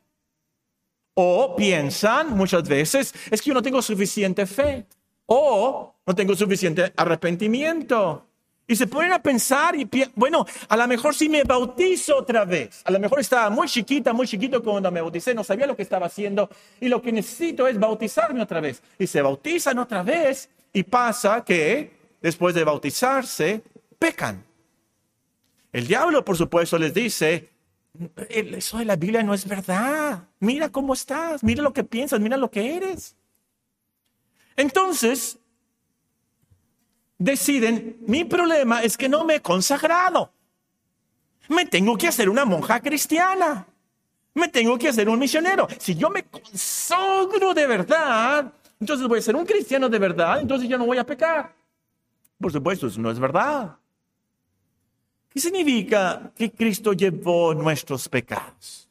O 1.14 1.55
piensan 1.55 2.37
muchas 2.37 2.68
veces, 2.68 3.14
es 3.31 3.40
que 3.40 3.49
yo 3.49 3.55
no 3.55 3.62
tengo 3.62 3.81
suficiente 3.81 4.46
fe. 4.46 4.85
O 5.26 5.94
no 6.06 6.14
tengo 6.14 6.34
suficiente 6.34 6.92
arrepentimiento. 6.96 8.26
Y 8.68 8.74
se 8.74 8.88
ponen 8.88 9.12
a 9.12 9.22
pensar 9.22 9.76
y, 9.76 9.88
bueno, 10.16 10.44
a 10.68 10.76
lo 10.76 10.88
mejor 10.88 11.14
si 11.14 11.28
me 11.28 11.44
bautizo 11.44 12.16
otra 12.16 12.44
vez. 12.44 12.82
A 12.84 12.90
lo 12.90 12.98
mejor 12.98 13.20
estaba 13.20 13.48
muy 13.48 13.68
chiquita, 13.68 14.12
muy 14.12 14.26
chiquito 14.26 14.60
cuando 14.62 14.90
me 14.90 15.00
bauticé, 15.00 15.34
no 15.34 15.44
sabía 15.44 15.68
lo 15.68 15.76
que 15.76 15.82
estaba 15.82 16.06
haciendo 16.06 16.50
y 16.80 16.88
lo 16.88 17.00
que 17.00 17.12
necesito 17.12 17.68
es 17.68 17.78
bautizarme 17.78 18.42
otra 18.42 18.60
vez. 18.60 18.82
Y 18.98 19.06
se 19.06 19.22
bautizan 19.22 19.78
otra 19.78 20.02
vez 20.02 20.48
y 20.72 20.82
pasa 20.82 21.44
que 21.44 21.92
después 22.20 22.56
de 22.56 22.64
bautizarse, 22.64 23.62
pecan. 24.00 24.44
El 25.72 25.86
diablo, 25.86 26.24
por 26.24 26.36
supuesto, 26.36 26.76
les 26.76 26.92
dice, 26.92 27.50
eso 28.30 28.78
de 28.78 28.84
la 28.84 28.96
Biblia 28.96 29.22
no 29.22 29.32
es 29.32 29.46
verdad. 29.46 30.24
Mira 30.40 30.70
cómo 30.70 30.94
estás, 30.94 31.44
mira 31.44 31.62
lo 31.62 31.72
que 31.72 31.84
piensas, 31.84 32.18
mira 32.18 32.36
lo 32.36 32.50
que 32.50 32.76
eres. 32.76 33.14
Entonces, 34.56 35.38
deciden, 37.18 37.98
mi 38.06 38.24
problema 38.24 38.82
es 38.82 38.96
que 38.96 39.08
no 39.08 39.24
me 39.24 39.36
he 39.36 39.42
consagrado. 39.42 40.32
Me 41.48 41.66
tengo 41.66 41.96
que 41.96 42.08
hacer 42.08 42.28
una 42.28 42.44
monja 42.44 42.80
cristiana. 42.80 43.66
Me 44.34 44.48
tengo 44.48 44.76
que 44.76 44.88
hacer 44.88 45.08
un 45.08 45.18
misionero. 45.18 45.66
Si 45.78 45.94
yo 45.94 46.10
me 46.10 46.24
consagro 46.24 47.54
de 47.54 47.66
verdad, 47.66 48.52
entonces 48.80 49.06
voy 49.08 49.18
a 49.18 49.22
ser 49.22 49.36
un 49.36 49.46
cristiano 49.46 49.88
de 49.88 49.98
verdad, 49.98 50.40
entonces 50.40 50.68
ya 50.68 50.76
no 50.76 50.84
voy 50.86 50.98
a 50.98 51.06
pecar. 51.06 51.54
Por 52.38 52.52
supuesto, 52.52 52.86
eso 52.86 53.00
no 53.00 53.10
es 53.10 53.18
verdad. 53.18 53.76
¿Qué 55.30 55.40
significa 55.40 56.32
que 56.34 56.50
Cristo 56.50 56.92
llevó 56.92 57.54
nuestros 57.54 58.08
pecados? 58.08 58.88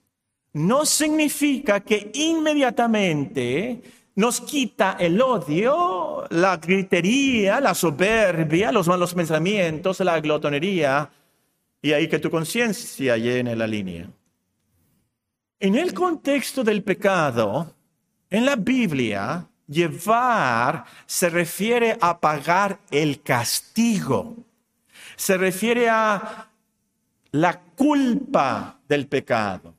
No 0.53 0.85
significa 0.85 1.79
que 1.79 2.11
inmediatamente 2.13 3.83
nos 4.15 4.41
quita 4.41 4.97
el 4.99 5.21
odio, 5.21 6.25
la 6.29 6.57
gritería, 6.57 7.59
la 7.59 7.73
soberbia, 7.73 8.71
los 8.71 8.87
malos 8.87 9.13
pensamientos, 9.13 9.99
la 9.99 10.19
glotonería, 10.19 11.09
y 11.81 11.93
ahí 11.93 12.07
que 12.07 12.19
tu 12.19 12.31
conciencia 12.31 13.17
llene 13.17 13.55
la 13.55 13.67
línea. 13.67 14.09
En 15.59 15.75
el 15.75 15.93
contexto 15.93 16.63
del 16.63 16.83
pecado, 16.83 17.73
en 18.29 18.45
la 18.45 18.55
Biblia, 18.55 19.47
Llevar 19.67 20.85
se 21.07 21.29
refiere 21.29 21.97
a 21.99 22.19
pagar 22.19 22.79
el 22.91 23.21
castigo. 23.23 24.35
Se 25.15 25.37
refiere 25.37 25.89
a 25.89 26.49
la 27.31 27.59
culpa 27.59 28.79
del 28.87 29.07
pecado. 29.07 29.73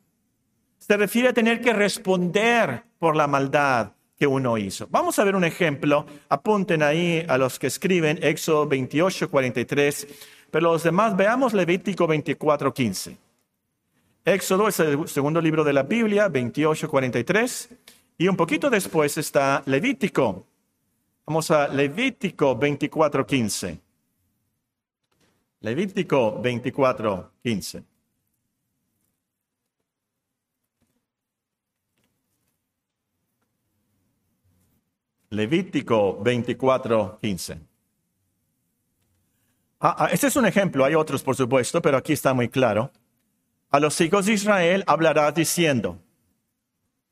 Se 0.78 0.96
refiere 0.96 1.28
a 1.28 1.32
tener 1.32 1.60
que 1.60 1.72
responder 1.72 2.82
por 2.98 3.14
la 3.14 3.26
maldad 3.26 3.92
que 4.18 4.26
uno 4.26 4.56
hizo. 4.56 4.86
Vamos 4.90 5.18
a 5.18 5.24
ver 5.24 5.36
un 5.36 5.44
ejemplo. 5.44 6.06
Apunten 6.28 6.82
ahí 6.82 7.24
a 7.28 7.36
los 7.38 7.58
que 7.58 7.66
escriben 7.66 8.18
Éxodo 8.22 8.66
28, 8.66 9.30
43. 9.30 10.08
Pero 10.50 10.72
los 10.72 10.82
demás 10.82 11.16
veamos 11.16 11.52
Levítico 11.52 12.06
24, 12.06 12.72
15. 12.72 13.16
Éxodo 14.24 14.68
es 14.68 14.80
el 14.80 15.06
segundo 15.06 15.40
libro 15.40 15.62
de 15.64 15.72
la 15.72 15.82
Biblia, 15.82 16.28
28, 16.28 16.88
43. 16.88 17.68
Y 18.18 18.28
un 18.28 18.36
poquito 18.36 18.70
después 18.70 19.18
está 19.18 19.62
Levítico. 19.66 20.46
Vamos 21.26 21.50
a 21.50 21.68
Levítico 21.68 22.58
24:15. 22.58 23.80
Levítico 25.60 26.40
24:15. 26.40 27.84
Levítico 35.30 36.22
24:15. 36.22 37.58
Ah, 39.80 39.96
ah, 39.98 40.08
este 40.10 40.28
es 40.28 40.36
un 40.36 40.46
ejemplo, 40.46 40.84
hay 40.84 40.94
otros 40.94 41.22
por 41.22 41.36
supuesto, 41.36 41.82
pero 41.82 41.96
aquí 41.96 42.12
está 42.12 42.32
muy 42.32 42.48
claro. 42.48 42.90
A 43.70 43.80
los 43.80 44.00
hijos 44.00 44.26
de 44.26 44.32
Israel 44.32 44.84
hablará 44.86 45.30
diciendo, 45.32 45.98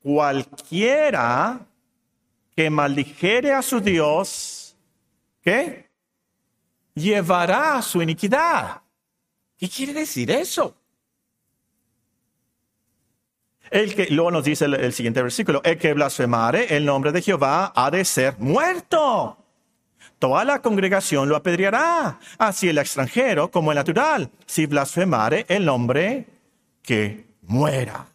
cualquiera 0.00 1.60
que 2.54 2.70
maldijere 2.70 3.52
a 3.52 3.62
su 3.62 3.80
Dios, 3.80 4.76
¿qué? 5.42 5.90
Llevará 6.94 7.82
su 7.82 8.00
iniquidad. 8.00 8.82
¿Qué 9.56 9.68
quiere 9.68 9.92
decir 9.92 10.30
eso? 10.30 10.76
El 13.70 13.94
que, 13.94 14.06
luego 14.10 14.30
nos 14.30 14.44
dice 14.44 14.66
el, 14.66 14.74
el, 14.74 14.92
siguiente 14.92 15.22
versículo, 15.22 15.60
el 15.64 15.78
que 15.78 15.94
blasfemare 15.94 16.76
el 16.76 16.84
nombre 16.84 17.12
de 17.12 17.22
Jehová 17.22 17.72
ha 17.74 17.90
de 17.90 18.04
ser 18.04 18.38
muerto. 18.38 19.38
Toda 20.18 20.44
la 20.44 20.62
congregación 20.62 21.28
lo 21.28 21.36
apedreará, 21.36 22.18
así 22.38 22.68
el 22.68 22.78
extranjero 22.78 23.50
como 23.50 23.72
el 23.72 23.76
natural, 23.76 24.30
si 24.46 24.66
blasfemare 24.66 25.44
el 25.48 25.64
nombre 25.64 26.26
que 26.82 27.26
muera. 27.42 28.06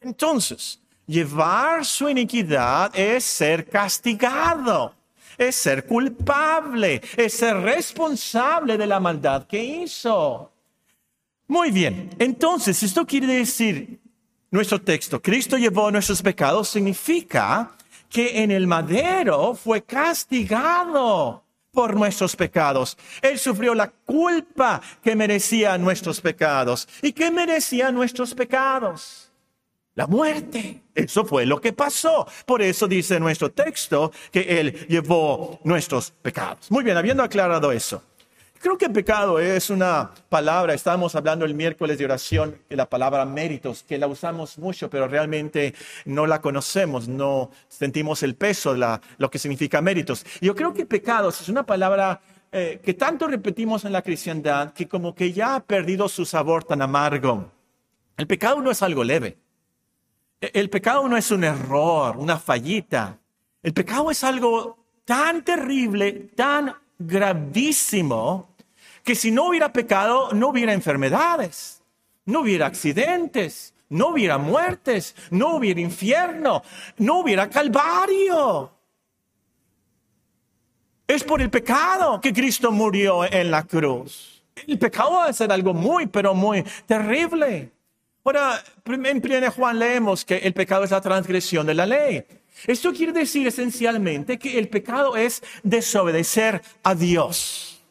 Entonces, 0.00 0.80
llevar 1.06 1.84
su 1.84 2.08
iniquidad 2.08 2.90
es 2.94 3.24
ser 3.24 3.68
castigado, 3.68 4.94
es 5.38 5.56
ser 5.56 5.86
culpable, 5.86 7.00
es 7.16 7.34
ser 7.34 7.56
responsable 7.58 8.76
de 8.76 8.86
la 8.86 9.00
maldad 9.00 9.46
que 9.46 9.62
hizo. 9.62 10.52
Muy 11.48 11.70
bien, 11.70 12.10
entonces 12.18 12.82
esto 12.82 13.06
quiere 13.06 13.28
decir, 13.28 14.00
nuestro 14.50 14.80
texto, 14.80 15.20
Cristo 15.20 15.56
llevó 15.56 15.90
nuestros 15.90 16.22
pecados, 16.22 16.68
significa 16.68 17.72
que 18.08 18.42
en 18.42 18.50
el 18.50 18.66
madero 18.66 19.54
fue 19.54 19.82
castigado 19.82 21.42
por 21.72 21.94
nuestros 21.94 22.34
pecados. 22.34 22.96
Él 23.20 23.38
sufrió 23.38 23.74
la 23.74 23.88
culpa 23.88 24.80
que 25.04 25.14
merecía 25.14 25.76
nuestros 25.76 26.20
pecados. 26.20 26.88
¿Y 27.02 27.12
qué 27.12 27.30
merecía 27.30 27.92
nuestros 27.92 28.34
pecados? 28.34 29.30
La 29.94 30.06
muerte. 30.06 30.82
Eso 30.94 31.24
fue 31.24 31.44
lo 31.44 31.60
que 31.60 31.72
pasó. 31.72 32.26
Por 32.46 32.62
eso 32.62 32.86
dice 32.86 33.20
nuestro 33.20 33.50
texto 33.50 34.12
que 34.30 34.60
Él 34.60 34.86
llevó 34.88 35.60
nuestros 35.64 36.10
pecados. 36.10 36.70
Muy 36.70 36.84
bien, 36.84 36.96
habiendo 36.96 37.22
aclarado 37.22 37.72
eso. 37.72 38.02
Creo 38.60 38.78
que 38.78 38.88
pecado 38.88 39.38
es 39.38 39.68
una 39.68 40.10
palabra, 40.28 40.72
estábamos 40.72 41.14
hablando 41.14 41.44
el 41.44 41.54
miércoles 41.54 41.98
de 41.98 42.04
oración, 42.06 42.56
la 42.70 42.88
palabra 42.88 43.24
méritos, 43.24 43.82
que 43.82 43.98
la 43.98 44.06
usamos 44.06 44.58
mucho, 44.58 44.88
pero 44.88 45.06
realmente 45.06 45.74
no 46.06 46.26
la 46.26 46.40
conocemos, 46.40 47.08
no 47.08 47.50
sentimos 47.68 48.22
el 48.22 48.34
peso 48.34 48.74
de 48.74 48.98
lo 49.18 49.30
que 49.30 49.38
significa 49.38 49.82
méritos. 49.82 50.24
Yo 50.40 50.54
creo 50.54 50.72
que 50.72 50.86
pecados 50.86 51.40
es 51.40 51.48
una 51.48 51.66
palabra 51.66 52.20
eh, 52.50 52.80
que 52.82 52.94
tanto 52.94 53.26
repetimos 53.26 53.84
en 53.84 53.92
la 53.92 54.02
cristiandad 54.02 54.72
que 54.72 54.88
como 54.88 55.14
que 55.14 55.32
ya 55.32 55.56
ha 55.56 55.60
perdido 55.64 56.08
su 56.08 56.24
sabor 56.24 56.64
tan 56.64 56.80
amargo. 56.80 57.52
El 58.16 58.26
pecado 58.26 58.62
no 58.62 58.70
es 58.70 58.82
algo 58.82 59.04
leve. 59.04 59.36
E, 60.40 60.50
el 60.54 60.70
pecado 60.70 61.06
no 61.06 61.16
es 61.16 61.30
un 61.30 61.44
error, 61.44 62.16
una 62.16 62.38
fallita. 62.38 63.18
El 63.62 63.74
pecado 63.74 64.10
es 64.10 64.24
algo 64.24 64.78
tan 65.04 65.44
terrible, 65.44 66.12
tan 66.34 66.74
gravísimo 66.98 68.48
que 69.04 69.14
si 69.14 69.30
no 69.30 69.48
hubiera 69.48 69.72
pecado, 69.72 70.30
no 70.32 70.48
hubiera 70.48 70.72
enfermedades, 70.72 71.82
no 72.24 72.40
hubiera 72.40 72.66
accidentes, 72.66 73.74
no 73.88 74.08
hubiera 74.08 74.38
muertes, 74.38 75.14
no 75.30 75.56
hubiera 75.56 75.80
infierno, 75.80 76.62
no 76.98 77.20
hubiera 77.20 77.48
calvario. 77.48 78.72
Es 81.06 81.22
por 81.22 81.40
el 81.40 81.50
pecado 81.50 82.20
que 82.20 82.32
Cristo 82.32 82.72
murió 82.72 83.24
en 83.24 83.50
la 83.50 83.62
cruz. 83.62 84.42
El 84.66 84.78
pecado 84.78 85.12
va 85.12 85.26
a 85.26 85.32
ser 85.32 85.52
algo 85.52 85.72
muy, 85.72 86.06
pero 86.06 86.34
muy 86.34 86.64
terrible. 86.86 87.70
Ahora, 88.24 88.60
en 88.86 89.22
1 89.24 89.52
Juan 89.52 89.78
leemos 89.78 90.24
que 90.24 90.38
el 90.38 90.52
pecado 90.52 90.82
es 90.82 90.90
la 90.90 91.00
transgresión 91.00 91.64
de 91.64 91.74
la 91.74 91.86
ley. 91.86 92.24
Esto 92.66 92.92
quiere 92.92 93.12
decir 93.12 93.46
esencialmente 93.46 94.38
que 94.38 94.58
el 94.58 94.68
pecado 94.68 95.16
es 95.16 95.42
desobedecer 95.62 96.62
a 96.82 96.94
Dios. 96.94 97.82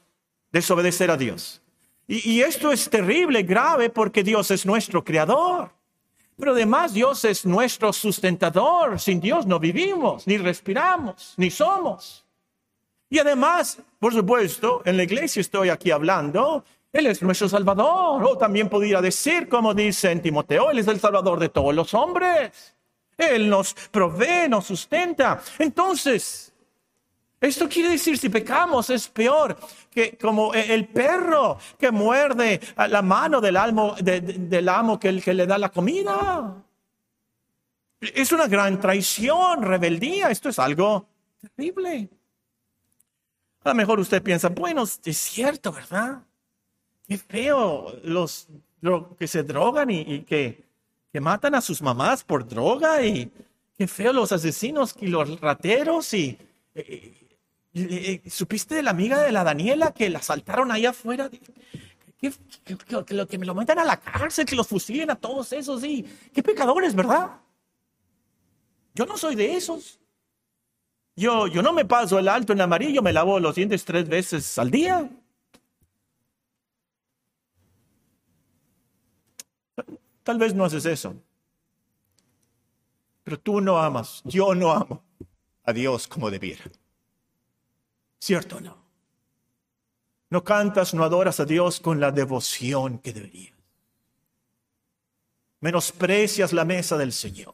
Desobedecer 0.52 1.12
a 1.12 1.18
Dios. 1.18 1.62
Y, 2.08 2.42
esto 2.42 2.72
es 2.72 2.88
terrible, 2.90 3.42
grave, 3.44 3.90
porque 3.90 4.24
Dios 4.24 4.52
es 4.52 4.66
nuestro 4.66 5.04
creador. 5.04 5.72
Pero 6.38 6.52
además 6.52 6.94
Dios 6.94 7.26
es 7.26 7.46
nuestro 7.46 7.92
sustentador. 7.92 9.00
Sin 9.00 9.20
Dios 9.20 9.48
no 9.48 9.60
vivimos, 9.60 10.28
ni 10.28 10.38
respiramos, 10.38 11.34
ni 11.38 11.50
somos. 11.50 12.24
Y 13.10 13.18
además, 13.18 13.80
por 14.00 14.14
supuesto, 14.14 14.84
en 14.86 14.98
la 14.98 15.04
iglesia 15.04 15.40
estoy 15.40 15.70
aquí 15.70 15.90
hablando, 15.90 16.64
Él 16.92 17.08
es 17.08 17.24
nuestro 17.24 17.50
Salvador. 17.50 18.24
O 18.24 18.38
también 18.38 18.70
podría 18.70 19.02
decir, 19.02 19.50
como 19.50 19.74
dice 19.74 20.12
en 20.12 20.22
Timoteo, 20.22 20.70
Él 20.70 20.80
es 20.80 20.88
el 20.88 21.00
Salvador 21.00 21.40
de 21.40 21.50
todos 21.50 21.74
los 21.74 21.94
hombres. 21.96 22.76
Él 23.18 23.50
nos 23.50 23.74
provee, 23.92 24.50
nos 24.50 24.66
sustenta. 24.66 25.42
Entonces, 25.60 26.54
esto 27.40 27.70
quiere 27.70 27.90
decir, 27.90 28.18
si 28.18 28.30
pecamos 28.30 28.90
es 28.90 29.08
peor 29.08 29.58
que 29.92 30.18
como 30.18 30.54
el 30.54 30.88
perro 30.88 31.58
que 31.78 31.92
muerde 31.92 32.60
la 32.90 33.02
mano 33.02 33.40
del, 33.40 33.58
amo, 33.58 33.96
del 34.02 34.70
amo 34.70 35.00
que, 35.00 35.22
que 35.22 35.34
le 35.34 35.46
da 35.46 35.58
la 35.58 35.70
comida. 35.70 36.64
Es 38.00 38.32
una 38.32 38.48
gran 38.48 38.80
traición, 38.80 39.62
rebeldía. 39.64 40.30
Esto 40.30 40.50
es 40.50 40.60
algo 40.60 41.08
terrible. 41.40 42.10
A 43.64 43.70
lo 43.70 43.76
mejor 43.76 44.00
usted 44.00 44.22
piensa, 44.22 44.50
bueno, 44.50 44.84
es 44.84 45.18
cierto, 45.18 45.72
¿verdad? 45.72 46.22
Qué 47.08 47.18
feo 47.18 47.96
los, 48.04 48.48
que 49.18 49.28
se 49.28 49.44
drogan 49.44 49.90
y 49.90 50.22
que 50.22 50.65
que 51.16 51.22
matan 51.22 51.56
a 51.56 51.62
sus 51.62 51.82
mamás 51.82 52.26
por 52.26 52.46
droga 52.46 53.02
y 53.02 53.32
qué 53.78 53.88
feo 53.88 54.12
los 54.12 54.34
asesinos 54.34 54.98
y 55.00 55.08
los 55.08 55.40
rateros 55.40 56.14
y, 56.14 56.38
supiste 58.30 58.76
de 58.76 58.84
la 58.84 58.92
amiga 58.92 59.22
de 59.22 59.32
la 59.32 59.46
Daniela 59.46 59.94
que 59.94 60.10
la 60.10 60.20
asaltaron 60.20 60.74
ahí 60.74 60.86
afuera. 60.86 61.30
Que, 62.20 62.34
que, 62.66 63.26
que, 63.30 63.38
me 63.38 63.46
lo 63.46 63.56
metan 63.56 63.80
a 63.80 63.86
la 63.86 63.96
cárcel, 63.96 64.46
que 64.46 64.58
los 64.58 64.68
fusilen 64.68 65.10
a 65.10 65.16
todos 65.16 65.54
esos, 65.54 65.86
y 65.86 66.04
qué 66.34 66.44
pecadores, 66.44 66.94
¿verdad? 66.94 67.40
Yo 68.94 69.06
no 69.06 69.16
soy 69.16 69.36
de 69.36 69.56
esos. 69.56 70.02
Yo, 71.16 71.48
yo 71.48 71.62
no 71.62 71.72
me 71.72 71.86
paso 71.86 72.20
el 72.20 72.28
alto 72.28 72.52
en 72.52 72.60
amarillo, 72.60 73.02
me 73.02 73.14
lavo 73.14 73.40
los 73.40 73.56
dientes 73.56 73.86
tres 73.86 74.10
veces 74.10 74.60
al 74.60 74.70
día. 74.70 75.10
Tal 80.26 80.40
vez 80.40 80.56
no 80.56 80.66
haces 80.66 80.88
eso. 80.88 81.16
Pero 83.24 83.40
tú 83.40 83.62
no 83.62 83.78
amas, 83.78 84.24
yo 84.26 84.56
no 84.56 84.72
amo 84.72 85.04
a 85.64 85.72
Dios 85.72 86.08
como 86.08 86.32
debiera. 86.32 86.64
¿Cierto 88.20 88.58
o 88.58 88.60
no? 88.60 88.76
No 90.32 90.44
cantas, 90.44 90.96
no 90.96 91.04
adoras 91.04 91.40
a 91.40 91.46
Dios 91.46 91.80
con 91.80 92.00
la 92.00 92.12
devoción 92.12 92.98
que 92.98 93.14
deberías. 93.14 93.54
Menosprecias 95.60 96.54
la 96.54 96.66
mesa 96.66 96.98
del 96.98 97.14
Señor. 97.14 97.54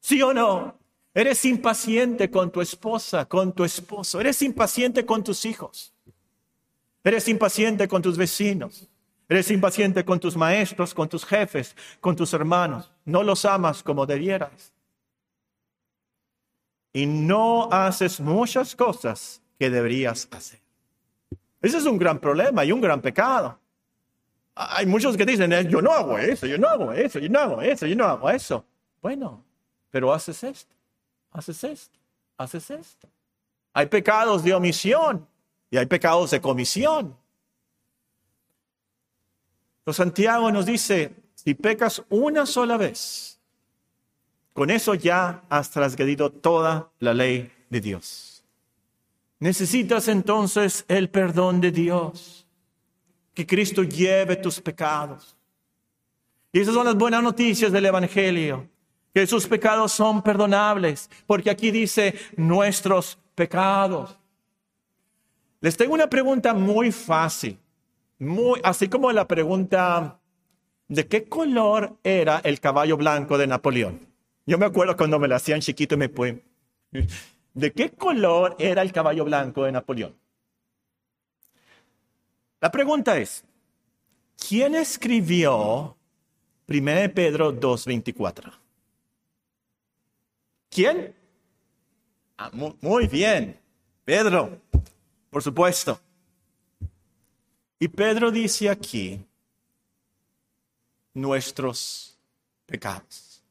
¿Sí 0.00 0.20
o 0.22 0.34
no? 0.34 0.76
Eres 1.14 1.44
impaciente 1.44 2.32
con 2.32 2.50
tu 2.50 2.60
esposa, 2.60 3.26
con 3.26 3.52
tu 3.52 3.62
esposo. 3.62 4.20
Eres 4.20 4.42
impaciente 4.42 5.06
con 5.06 5.22
tus 5.22 5.44
hijos. 5.44 5.94
Eres 7.04 7.28
impaciente 7.28 7.86
con 7.86 8.02
tus 8.02 8.16
vecinos. 8.16 8.88
Eres 9.32 9.50
impaciente 9.50 10.04
con 10.04 10.20
tus 10.20 10.36
maestros, 10.36 10.92
con 10.92 11.08
tus 11.08 11.24
jefes, 11.24 11.74
con 12.00 12.14
tus 12.14 12.34
hermanos. 12.34 12.92
No 13.06 13.22
los 13.22 13.46
amas 13.46 13.82
como 13.82 14.04
debieras. 14.04 14.74
Y 16.92 17.06
no 17.06 17.66
haces 17.72 18.20
muchas 18.20 18.76
cosas 18.76 19.40
que 19.58 19.70
deberías 19.70 20.28
hacer. 20.30 20.60
Ese 21.62 21.78
es 21.78 21.86
un 21.86 21.96
gran 21.96 22.18
problema 22.18 22.62
y 22.62 22.72
un 22.72 22.82
gran 22.82 23.00
pecado. 23.00 23.58
Hay 24.54 24.84
muchos 24.84 25.16
que 25.16 25.24
dicen, 25.24 25.50
yo 25.66 25.80
no 25.80 25.92
hago 25.92 26.18
eso, 26.18 26.46
yo 26.46 26.58
no 26.58 26.68
hago 26.68 26.92
eso, 26.92 27.18
yo 27.18 27.30
no 27.30 27.38
hago 27.38 27.62
eso, 27.62 27.86
yo 27.86 27.96
no 27.96 28.04
hago 28.04 28.28
eso. 28.28 28.62
Bueno, 29.00 29.42
pero 29.90 30.12
haces 30.12 30.44
esto, 30.44 30.74
haces 31.30 31.64
esto, 31.64 31.98
haces 32.36 32.70
esto. 32.70 33.08
Hay 33.72 33.86
pecados 33.86 34.44
de 34.44 34.52
omisión 34.52 35.26
y 35.70 35.78
hay 35.78 35.86
pecados 35.86 36.32
de 36.32 36.40
comisión. 36.42 37.16
Santiago 39.90 40.52
nos 40.52 40.66
dice, 40.66 41.14
si 41.34 41.54
pecas 41.54 42.02
una 42.08 42.46
sola 42.46 42.76
vez, 42.76 43.40
con 44.52 44.70
eso 44.70 44.94
ya 44.94 45.42
has 45.48 45.70
transgredido 45.70 46.30
toda 46.30 46.90
la 47.00 47.14
ley 47.14 47.50
de 47.70 47.80
Dios. 47.80 48.44
Necesitas 49.40 50.06
entonces 50.06 50.84
el 50.86 51.08
perdón 51.08 51.60
de 51.60 51.72
Dios, 51.72 52.46
que 53.34 53.46
Cristo 53.46 53.82
lleve 53.82 54.36
tus 54.36 54.60
pecados. 54.60 55.36
Y 56.52 56.60
esas 56.60 56.74
son 56.74 56.86
las 56.86 56.94
buenas 56.94 57.22
noticias 57.22 57.72
del 57.72 57.86
Evangelio, 57.86 58.68
que 59.12 59.26
sus 59.26 59.46
pecados 59.48 59.90
son 59.90 60.22
perdonables, 60.22 61.10
porque 61.26 61.50
aquí 61.50 61.70
dice 61.72 62.14
nuestros 62.36 63.18
pecados. 63.34 64.16
Les 65.60 65.76
tengo 65.76 65.94
una 65.94 66.08
pregunta 66.08 66.54
muy 66.54 66.92
fácil 66.92 67.58
así 68.62 68.88
como 68.88 69.10
la 69.12 69.26
pregunta 69.26 70.20
de 70.88 71.06
qué 71.06 71.24
color 71.24 71.98
era 72.04 72.40
el 72.44 72.60
caballo 72.60 72.96
blanco 72.96 73.38
de 73.38 73.46
Napoleón. 73.46 74.00
Yo 74.46 74.58
me 74.58 74.66
acuerdo 74.66 74.96
cuando 74.96 75.18
me 75.18 75.28
la 75.28 75.36
hacían 75.36 75.60
chiquito 75.60 75.94
y 75.94 75.98
me, 75.98 76.10
¿De 77.54 77.72
qué 77.72 77.90
color 77.90 78.56
era 78.58 78.82
el 78.82 78.92
caballo 78.92 79.24
blanco 79.24 79.64
de 79.64 79.72
Napoleón? 79.72 80.14
La 82.60 82.70
pregunta 82.70 83.18
es, 83.18 83.44
¿quién 84.36 84.74
escribió 84.74 85.96
1 86.68 87.14
Pedro 87.14 87.52
2.24? 87.52 88.52
¿Quién? 90.70 91.14
Ah, 92.38 92.50
muy 92.52 93.06
bien, 93.08 93.60
Pedro, 94.04 94.60
por 95.30 95.42
supuesto. 95.42 96.00
Y 97.82 97.88
Pedro 97.88 98.30
dice 98.30 98.70
aquí, 98.70 99.20
nuestros 101.14 102.16
pecados. 102.64 103.42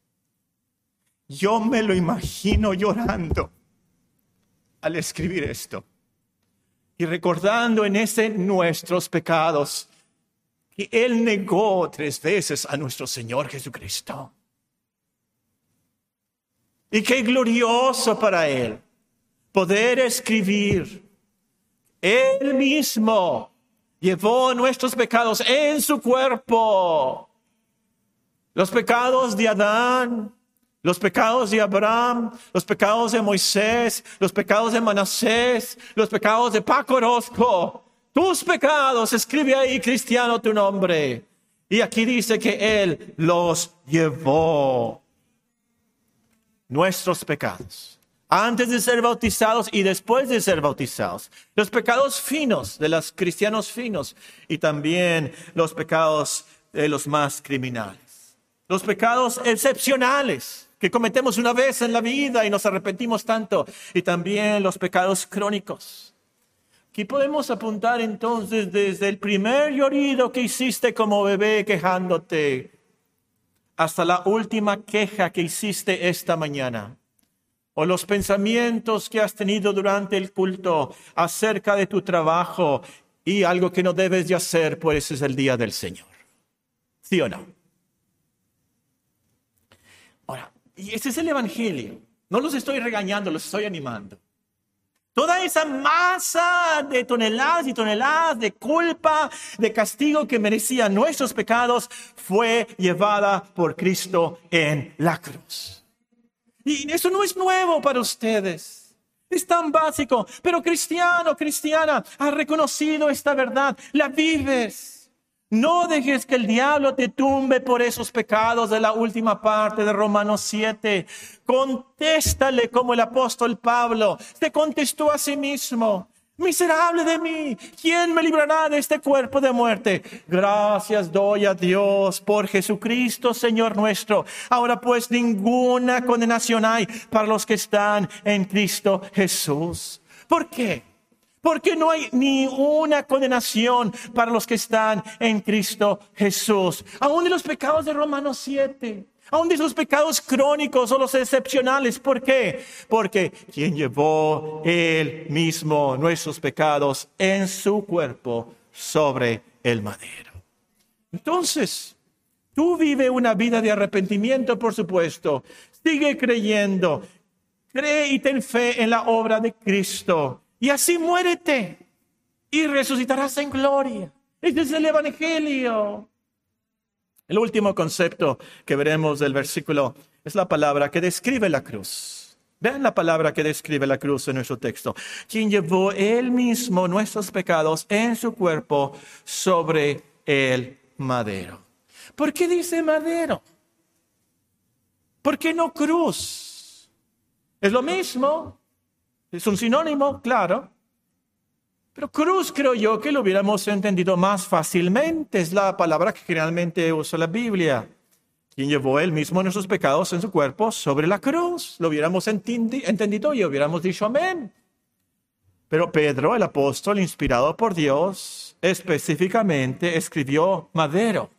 Yo 1.28 1.60
me 1.60 1.82
lo 1.82 1.94
imagino 1.94 2.72
llorando 2.72 3.50
al 4.80 4.96
escribir 4.96 5.44
esto 5.44 5.84
y 6.96 7.04
recordando 7.04 7.84
en 7.84 7.94
ese 7.94 8.30
nuestros 8.30 9.06
pecados 9.10 9.86
que 10.70 10.88
Él 10.90 11.22
negó 11.22 11.90
tres 11.90 12.18
veces 12.22 12.64
a 12.64 12.78
nuestro 12.78 13.06
Señor 13.06 13.50
Jesucristo. 13.50 14.32
Y 16.90 17.02
qué 17.02 17.20
glorioso 17.20 18.18
para 18.18 18.48
Él 18.48 18.80
poder 19.52 19.98
escribir. 19.98 21.06
Él 22.00 22.54
mismo 22.54 23.51
llevó 24.02 24.52
nuestros 24.52 24.94
pecados 24.94 25.40
en 25.46 25.80
su 25.80 26.00
cuerpo. 26.00 27.30
Los 28.52 28.70
pecados 28.70 29.34
de 29.36 29.48
Adán, 29.48 30.34
los 30.82 30.98
pecados 30.98 31.52
de 31.52 31.60
Abraham, 31.60 32.32
los 32.52 32.64
pecados 32.64 33.12
de 33.12 33.22
Moisés, 33.22 34.04
los 34.18 34.32
pecados 34.32 34.72
de 34.72 34.80
Manasés, 34.80 35.78
los 35.94 36.08
pecados 36.08 36.52
de 36.52 36.60
Paco 36.60 36.94
Orozco. 36.94 37.84
Tus 38.12 38.44
pecados, 38.44 39.12
escribe 39.12 39.54
ahí, 39.54 39.80
cristiano, 39.80 40.38
tu 40.40 40.52
nombre. 40.52 41.24
Y 41.68 41.80
aquí 41.80 42.04
dice 42.04 42.38
que 42.38 42.82
Él 42.82 43.14
los 43.16 43.72
llevó. 43.86 45.00
Nuestros 46.68 47.24
pecados. 47.24 48.01
Antes 48.34 48.70
de 48.70 48.80
ser 48.80 49.02
bautizados 49.02 49.68
y 49.72 49.82
después 49.82 50.26
de 50.26 50.40
ser 50.40 50.62
bautizados. 50.62 51.30
Los 51.54 51.68
pecados 51.68 52.18
finos 52.18 52.78
de 52.78 52.88
los 52.88 53.12
cristianos 53.12 53.70
finos 53.70 54.16
y 54.48 54.56
también 54.56 55.34
los 55.52 55.74
pecados 55.74 56.46
de 56.72 56.88
los 56.88 57.06
más 57.06 57.42
criminales. 57.42 58.38
Los 58.68 58.84
pecados 58.84 59.38
excepcionales 59.44 60.66
que 60.78 60.90
cometemos 60.90 61.36
una 61.36 61.52
vez 61.52 61.82
en 61.82 61.92
la 61.92 62.00
vida 62.00 62.46
y 62.46 62.48
nos 62.48 62.64
arrepentimos 62.64 63.26
tanto, 63.26 63.66
y 63.92 64.00
también 64.00 64.62
los 64.62 64.78
pecados 64.78 65.26
crónicos. 65.26 66.14
Aquí 66.88 67.04
podemos 67.04 67.50
apuntar 67.50 68.00
entonces 68.00 68.72
desde 68.72 69.10
el 69.10 69.18
primer 69.18 69.74
llorido 69.74 70.32
que 70.32 70.40
hiciste 70.40 70.94
como 70.94 71.22
bebé 71.22 71.66
quejándote 71.66 72.80
hasta 73.76 74.06
la 74.06 74.22
última 74.24 74.82
queja 74.82 75.28
que 75.28 75.42
hiciste 75.42 76.08
esta 76.08 76.34
mañana 76.38 76.96
o 77.74 77.84
los 77.86 78.04
pensamientos 78.04 79.08
que 79.08 79.20
has 79.20 79.34
tenido 79.34 79.72
durante 79.72 80.16
el 80.16 80.32
culto 80.32 80.94
acerca 81.14 81.74
de 81.76 81.86
tu 81.86 82.02
trabajo 82.02 82.82
y 83.24 83.44
algo 83.44 83.72
que 83.72 83.82
no 83.82 83.92
debes 83.92 84.28
de 84.28 84.34
hacer, 84.34 84.78
pues 84.78 85.10
es 85.10 85.22
el 85.22 85.36
día 85.36 85.56
del 85.56 85.72
Señor. 85.72 86.08
¿Sí 87.00 87.20
o 87.20 87.28
no? 87.28 87.62
Y 90.76 90.94
ese 90.94 91.10
es 91.10 91.18
el 91.18 91.28
Evangelio. 91.28 92.00
No 92.28 92.40
los 92.40 92.54
estoy 92.54 92.80
regañando, 92.80 93.30
los 93.30 93.44
estoy 93.44 93.64
animando. 93.64 94.18
Toda 95.12 95.44
esa 95.44 95.66
masa 95.66 96.86
de 96.88 97.04
toneladas 97.04 97.66
y 97.66 97.74
toneladas 97.74 98.38
de 98.38 98.52
culpa, 98.52 99.30
de 99.58 99.72
castigo 99.72 100.26
que 100.26 100.38
merecían 100.38 100.94
nuestros 100.94 101.34
pecados, 101.34 101.90
fue 102.16 102.66
llevada 102.78 103.42
por 103.42 103.76
Cristo 103.76 104.40
en 104.50 104.94
la 104.96 105.18
cruz. 105.18 105.81
Y 106.64 106.90
eso 106.92 107.10
no 107.10 107.22
es 107.22 107.36
nuevo 107.36 107.80
para 107.80 108.00
ustedes. 108.00 108.94
Es 109.28 109.46
tan 109.46 109.72
básico. 109.72 110.26
Pero 110.42 110.62
cristiano, 110.62 111.36
cristiana, 111.36 112.04
has 112.18 112.34
reconocido 112.34 113.08
esta 113.08 113.34
verdad. 113.34 113.76
La 113.92 114.08
vives. 114.08 115.10
No 115.48 115.86
dejes 115.86 116.24
que 116.24 116.36
el 116.36 116.46
diablo 116.46 116.94
te 116.94 117.08
tumbe 117.08 117.60
por 117.60 117.82
esos 117.82 118.10
pecados 118.10 118.70
de 118.70 118.80
la 118.80 118.92
última 118.92 119.42
parte 119.42 119.84
de 119.84 119.92
Romanos 119.92 120.40
7. 120.42 121.06
Contéstale 121.44 122.70
como 122.70 122.94
el 122.94 123.00
apóstol 123.00 123.58
Pablo 123.58 124.16
se 124.38 124.50
contestó 124.50 125.12
a 125.12 125.18
sí 125.18 125.36
mismo. 125.36 126.08
Miserable 126.38 127.04
de 127.04 127.18
mí, 127.18 127.56
¿quién 127.80 128.14
me 128.14 128.22
librará 128.22 128.66
de 128.70 128.78
este 128.78 128.98
cuerpo 128.98 129.38
de 129.38 129.52
muerte? 129.52 130.02
Gracias 130.26 131.12
doy 131.12 131.44
a 131.44 131.52
Dios 131.52 132.22
por 132.22 132.48
Jesucristo, 132.48 133.34
Señor 133.34 133.76
nuestro. 133.76 134.24
Ahora 134.48 134.80
pues 134.80 135.10
ninguna 135.10 136.02
condenación 136.06 136.64
hay 136.64 136.86
para 137.10 137.28
los 137.28 137.44
que 137.44 137.54
están 137.54 138.08
en 138.24 138.46
Cristo 138.46 139.02
Jesús. 139.12 140.00
¿Por 140.26 140.48
qué? 140.48 140.82
Porque 141.42 141.76
no 141.76 141.90
hay 141.90 142.08
ni 142.12 142.46
una 142.46 143.02
condenación 143.02 143.92
para 144.14 144.30
los 144.30 144.46
que 144.46 144.54
están 144.54 145.02
en 145.20 145.40
Cristo 145.40 146.00
Jesús. 146.14 146.82
Aún 147.00 147.24
de 147.24 147.30
los 147.30 147.42
pecados 147.42 147.84
de 147.84 147.92
Romanos 147.92 148.38
7. 148.38 149.11
Aún 149.30 149.48
de 149.48 149.56
los 149.56 149.72
pecados 149.72 150.20
crónicos 150.20 150.92
o 150.92 150.98
los 150.98 151.14
excepcionales. 151.14 151.98
¿Por 151.98 152.22
qué? 152.22 152.64
Porque 152.88 153.30
quien 153.30 153.74
llevó 153.74 154.62
él 154.64 155.26
mismo 155.30 155.96
nuestros 155.96 156.38
pecados 156.38 157.08
en 157.16 157.48
su 157.48 157.84
cuerpo 157.86 158.54
sobre 158.72 159.42
el 159.62 159.80
madero. 159.82 160.32
Entonces, 161.12 161.96
tú 162.54 162.76
vive 162.76 163.08
una 163.08 163.34
vida 163.34 163.62
de 163.62 163.70
arrepentimiento, 163.70 164.58
por 164.58 164.74
supuesto. 164.74 165.44
Sigue 165.82 166.18
creyendo. 166.18 167.02
Cree 167.72 168.08
y 168.08 168.18
ten 168.18 168.42
fe 168.42 168.82
en 168.82 168.90
la 168.90 169.02
obra 169.02 169.40
de 169.40 169.54
Cristo 169.54 170.42
y 170.62 170.70
así 170.70 170.96
muérete 170.96 171.76
y 172.48 172.68
resucitarás 172.68 173.36
en 173.38 173.50
gloria. 173.50 174.12
Este 174.40 174.60
es 174.60 174.70
el 174.70 174.86
Evangelio. 174.86 176.08
El 177.28 177.38
último 177.38 177.74
concepto 177.74 178.38
que 178.64 178.76
veremos 178.76 179.18
del 179.18 179.32
versículo 179.32 179.94
es 180.24 180.34
la 180.34 180.48
palabra 180.48 180.90
que 180.90 181.00
describe 181.00 181.48
la 181.48 181.62
cruz. 181.62 182.36
Vean 182.60 182.82
la 182.82 182.94
palabra 182.94 183.32
que 183.32 183.42
describe 183.42 183.86
la 183.86 183.98
cruz 183.98 184.28
en 184.28 184.36
nuestro 184.36 184.58
texto. 184.58 184.94
Quien 185.28 185.50
llevó 185.50 185.92
él 185.92 186.30
mismo 186.30 186.86
nuestros 186.86 187.30
pecados 187.30 187.86
en 187.88 188.14
su 188.14 188.34
cuerpo 188.34 188.96
sobre 189.24 190.02
el 190.26 190.78
madero. 190.98 191.60
¿Por 192.14 192.32
qué 192.32 192.46
dice 192.46 192.82
madero? 192.82 193.42
¿Por 195.22 195.38
qué 195.38 195.54
no 195.54 195.72
cruz? 195.72 196.88
Es 197.60 197.72
lo 197.72 197.82
mismo. 197.82 198.58
Es 199.30 199.46
un 199.46 199.56
sinónimo, 199.56 200.20
claro. 200.20 200.71
Pero 201.94 202.10
cruz 202.10 202.52
creo 202.52 202.74
yo 202.74 203.00
que 203.00 203.12
lo 203.12 203.20
hubiéramos 203.20 203.68
entendido 203.68 204.16
más 204.16 204.46
fácilmente. 204.46 205.40
Es 205.40 205.52
la 205.52 205.76
palabra 205.76 206.12
que 206.12 206.20
generalmente 206.20 206.92
usa 206.92 207.18
la 207.18 207.26
Biblia. 207.26 207.86
Quien 208.54 208.68
llevó 208.68 208.98
él 208.98 209.12
mismo 209.12 209.42
nuestros 209.42 209.66
pecados 209.66 210.12
en 210.12 210.22
su 210.22 210.30
cuerpo 210.30 210.72
sobre 210.72 211.06
la 211.06 211.18
cruz. 211.18 211.76
Lo 211.78 211.88
hubiéramos 211.88 212.26
entendido 212.28 213.34
y 213.34 213.44
hubiéramos 213.44 213.82
dicho 213.82 214.06
amén. 214.06 214.52
Pero 215.68 215.90
Pedro, 215.90 216.36
el 216.36 216.42
apóstol 216.42 216.98
inspirado 216.98 217.56
por 217.56 217.74
Dios, 217.74 218.56
específicamente 218.60 219.96
escribió 219.96 220.68
madero 220.74 221.30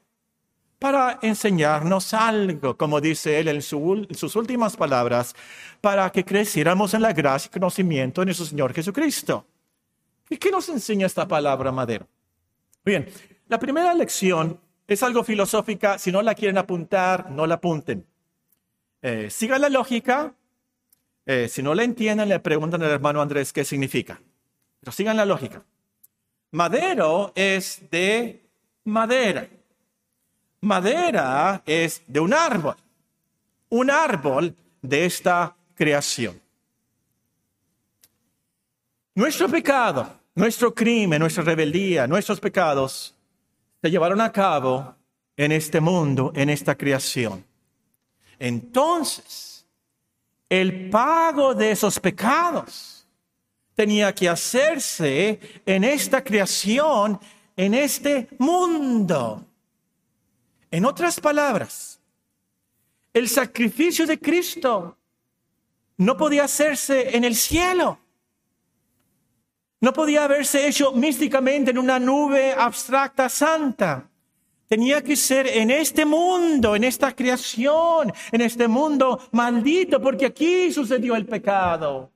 para 0.79 1.19
enseñarnos 1.21 2.13
algo, 2.13 2.75
como 2.75 2.99
dice 2.99 3.39
él 3.39 3.47
en, 3.47 3.61
sus 3.61 4.35
últimas 4.35 4.75
palabras, 4.75 5.35
para 5.79 6.11
que 6.11 6.25
creciéramos 6.25 6.93
en 6.93 7.03
la 7.03 7.13
gracia 7.13 7.47
y 7.47 7.53
conocimiento 7.53 8.21
de 8.21 8.25
nuestro 8.25 8.45
Señor 8.45 8.73
Jesucristo. 8.73 9.45
¿Y 10.33 10.37
qué 10.37 10.49
nos 10.49 10.67
enseña 10.69 11.05
esta 11.05 11.27
palabra 11.27 11.71
madero? 11.71 12.07
Bien, 12.83 13.07
la 13.47 13.59
primera 13.59 13.93
lección 13.93 14.59
es 14.87 15.03
algo 15.03 15.23
filosófica. 15.23 15.99
Si 15.99 16.11
no 16.11 16.23
la 16.23 16.33
quieren 16.33 16.57
apuntar, 16.57 17.29
no 17.29 17.45
la 17.45 17.53
apunten. 17.53 18.03
Eh, 19.03 19.29
sigan 19.29 19.61
la 19.61 19.69
lógica. 19.69 20.33
Eh, 21.27 21.47
si 21.47 21.61
no 21.61 21.75
la 21.75 21.83
entienden, 21.83 22.29
le 22.29 22.39
preguntan 22.39 22.81
al 22.81 22.89
hermano 22.89 23.21
Andrés 23.21 23.53
qué 23.53 23.63
significa. 23.63 24.19
Pero 24.79 24.91
sigan 24.91 25.17
la 25.17 25.25
lógica. 25.25 25.63
Madero 26.49 27.31
es 27.35 27.83
de 27.91 28.41
madera 28.85 29.47
madera 30.61 31.61
es 31.63 32.01
de 32.07 32.19
un 32.19 32.33
árbol, 32.33 32.75
un 33.69 33.91
árbol 33.91 34.55
de 34.81 35.05
esta 35.05 35.55
creación. 35.75 36.41
Nuestro 39.13 39.47
pecado, 39.47 40.22
nuestro 40.35 40.73
crimen, 40.73 41.19
nuestra 41.19 41.43
rebeldía, 41.43 42.07
nuestros 42.07 42.39
pecados 42.39 43.15
se 43.81 43.91
llevaron 43.91 44.21
a 44.21 44.31
cabo 44.31 44.95
en 45.35 45.51
este 45.51 45.79
mundo, 45.79 46.31
en 46.35 46.49
esta 46.49 46.75
creación. 46.75 47.45
Entonces, 48.39 49.65
el 50.49 50.89
pago 50.89 51.53
de 51.53 51.71
esos 51.71 51.99
pecados 51.99 53.07
tenía 53.75 54.13
que 54.13 54.29
hacerse 54.29 55.39
en 55.65 55.83
esta 55.83 56.23
creación, 56.23 57.19
en 57.55 57.73
este 57.73 58.29
mundo. 58.39 59.45
En 60.69 60.85
otras 60.85 61.19
palabras, 61.19 61.99
el 63.13 63.29
sacrificio 63.29 64.07
de 64.07 64.19
Cristo 64.19 64.97
no 65.97 66.17
podía 66.17 66.45
hacerse 66.45 67.15
en 67.15 67.23
el 67.23 67.35
cielo. 67.35 67.99
No 69.83 69.91
podía 69.91 70.23
haberse 70.23 70.65
hecho 70.65 70.93
místicamente 70.93 71.71
en 71.71 71.77
una 71.77 71.99
nube 71.99 72.53
abstracta 72.53 73.27
santa. 73.27 74.09
Tenía 74.65 75.03
que 75.03 75.17
ser 75.17 75.45
en 75.45 75.69
este 75.71 76.05
mundo, 76.05 76.73
en 76.73 76.85
esta 76.85 77.13
creación, 77.13 78.13
en 78.31 78.39
este 78.39 78.69
mundo 78.69 79.19
maldito, 79.33 80.01
porque 80.01 80.27
aquí 80.27 80.71
sucedió 80.71 81.17
el 81.17 81.25
pecado. 81.25 82.13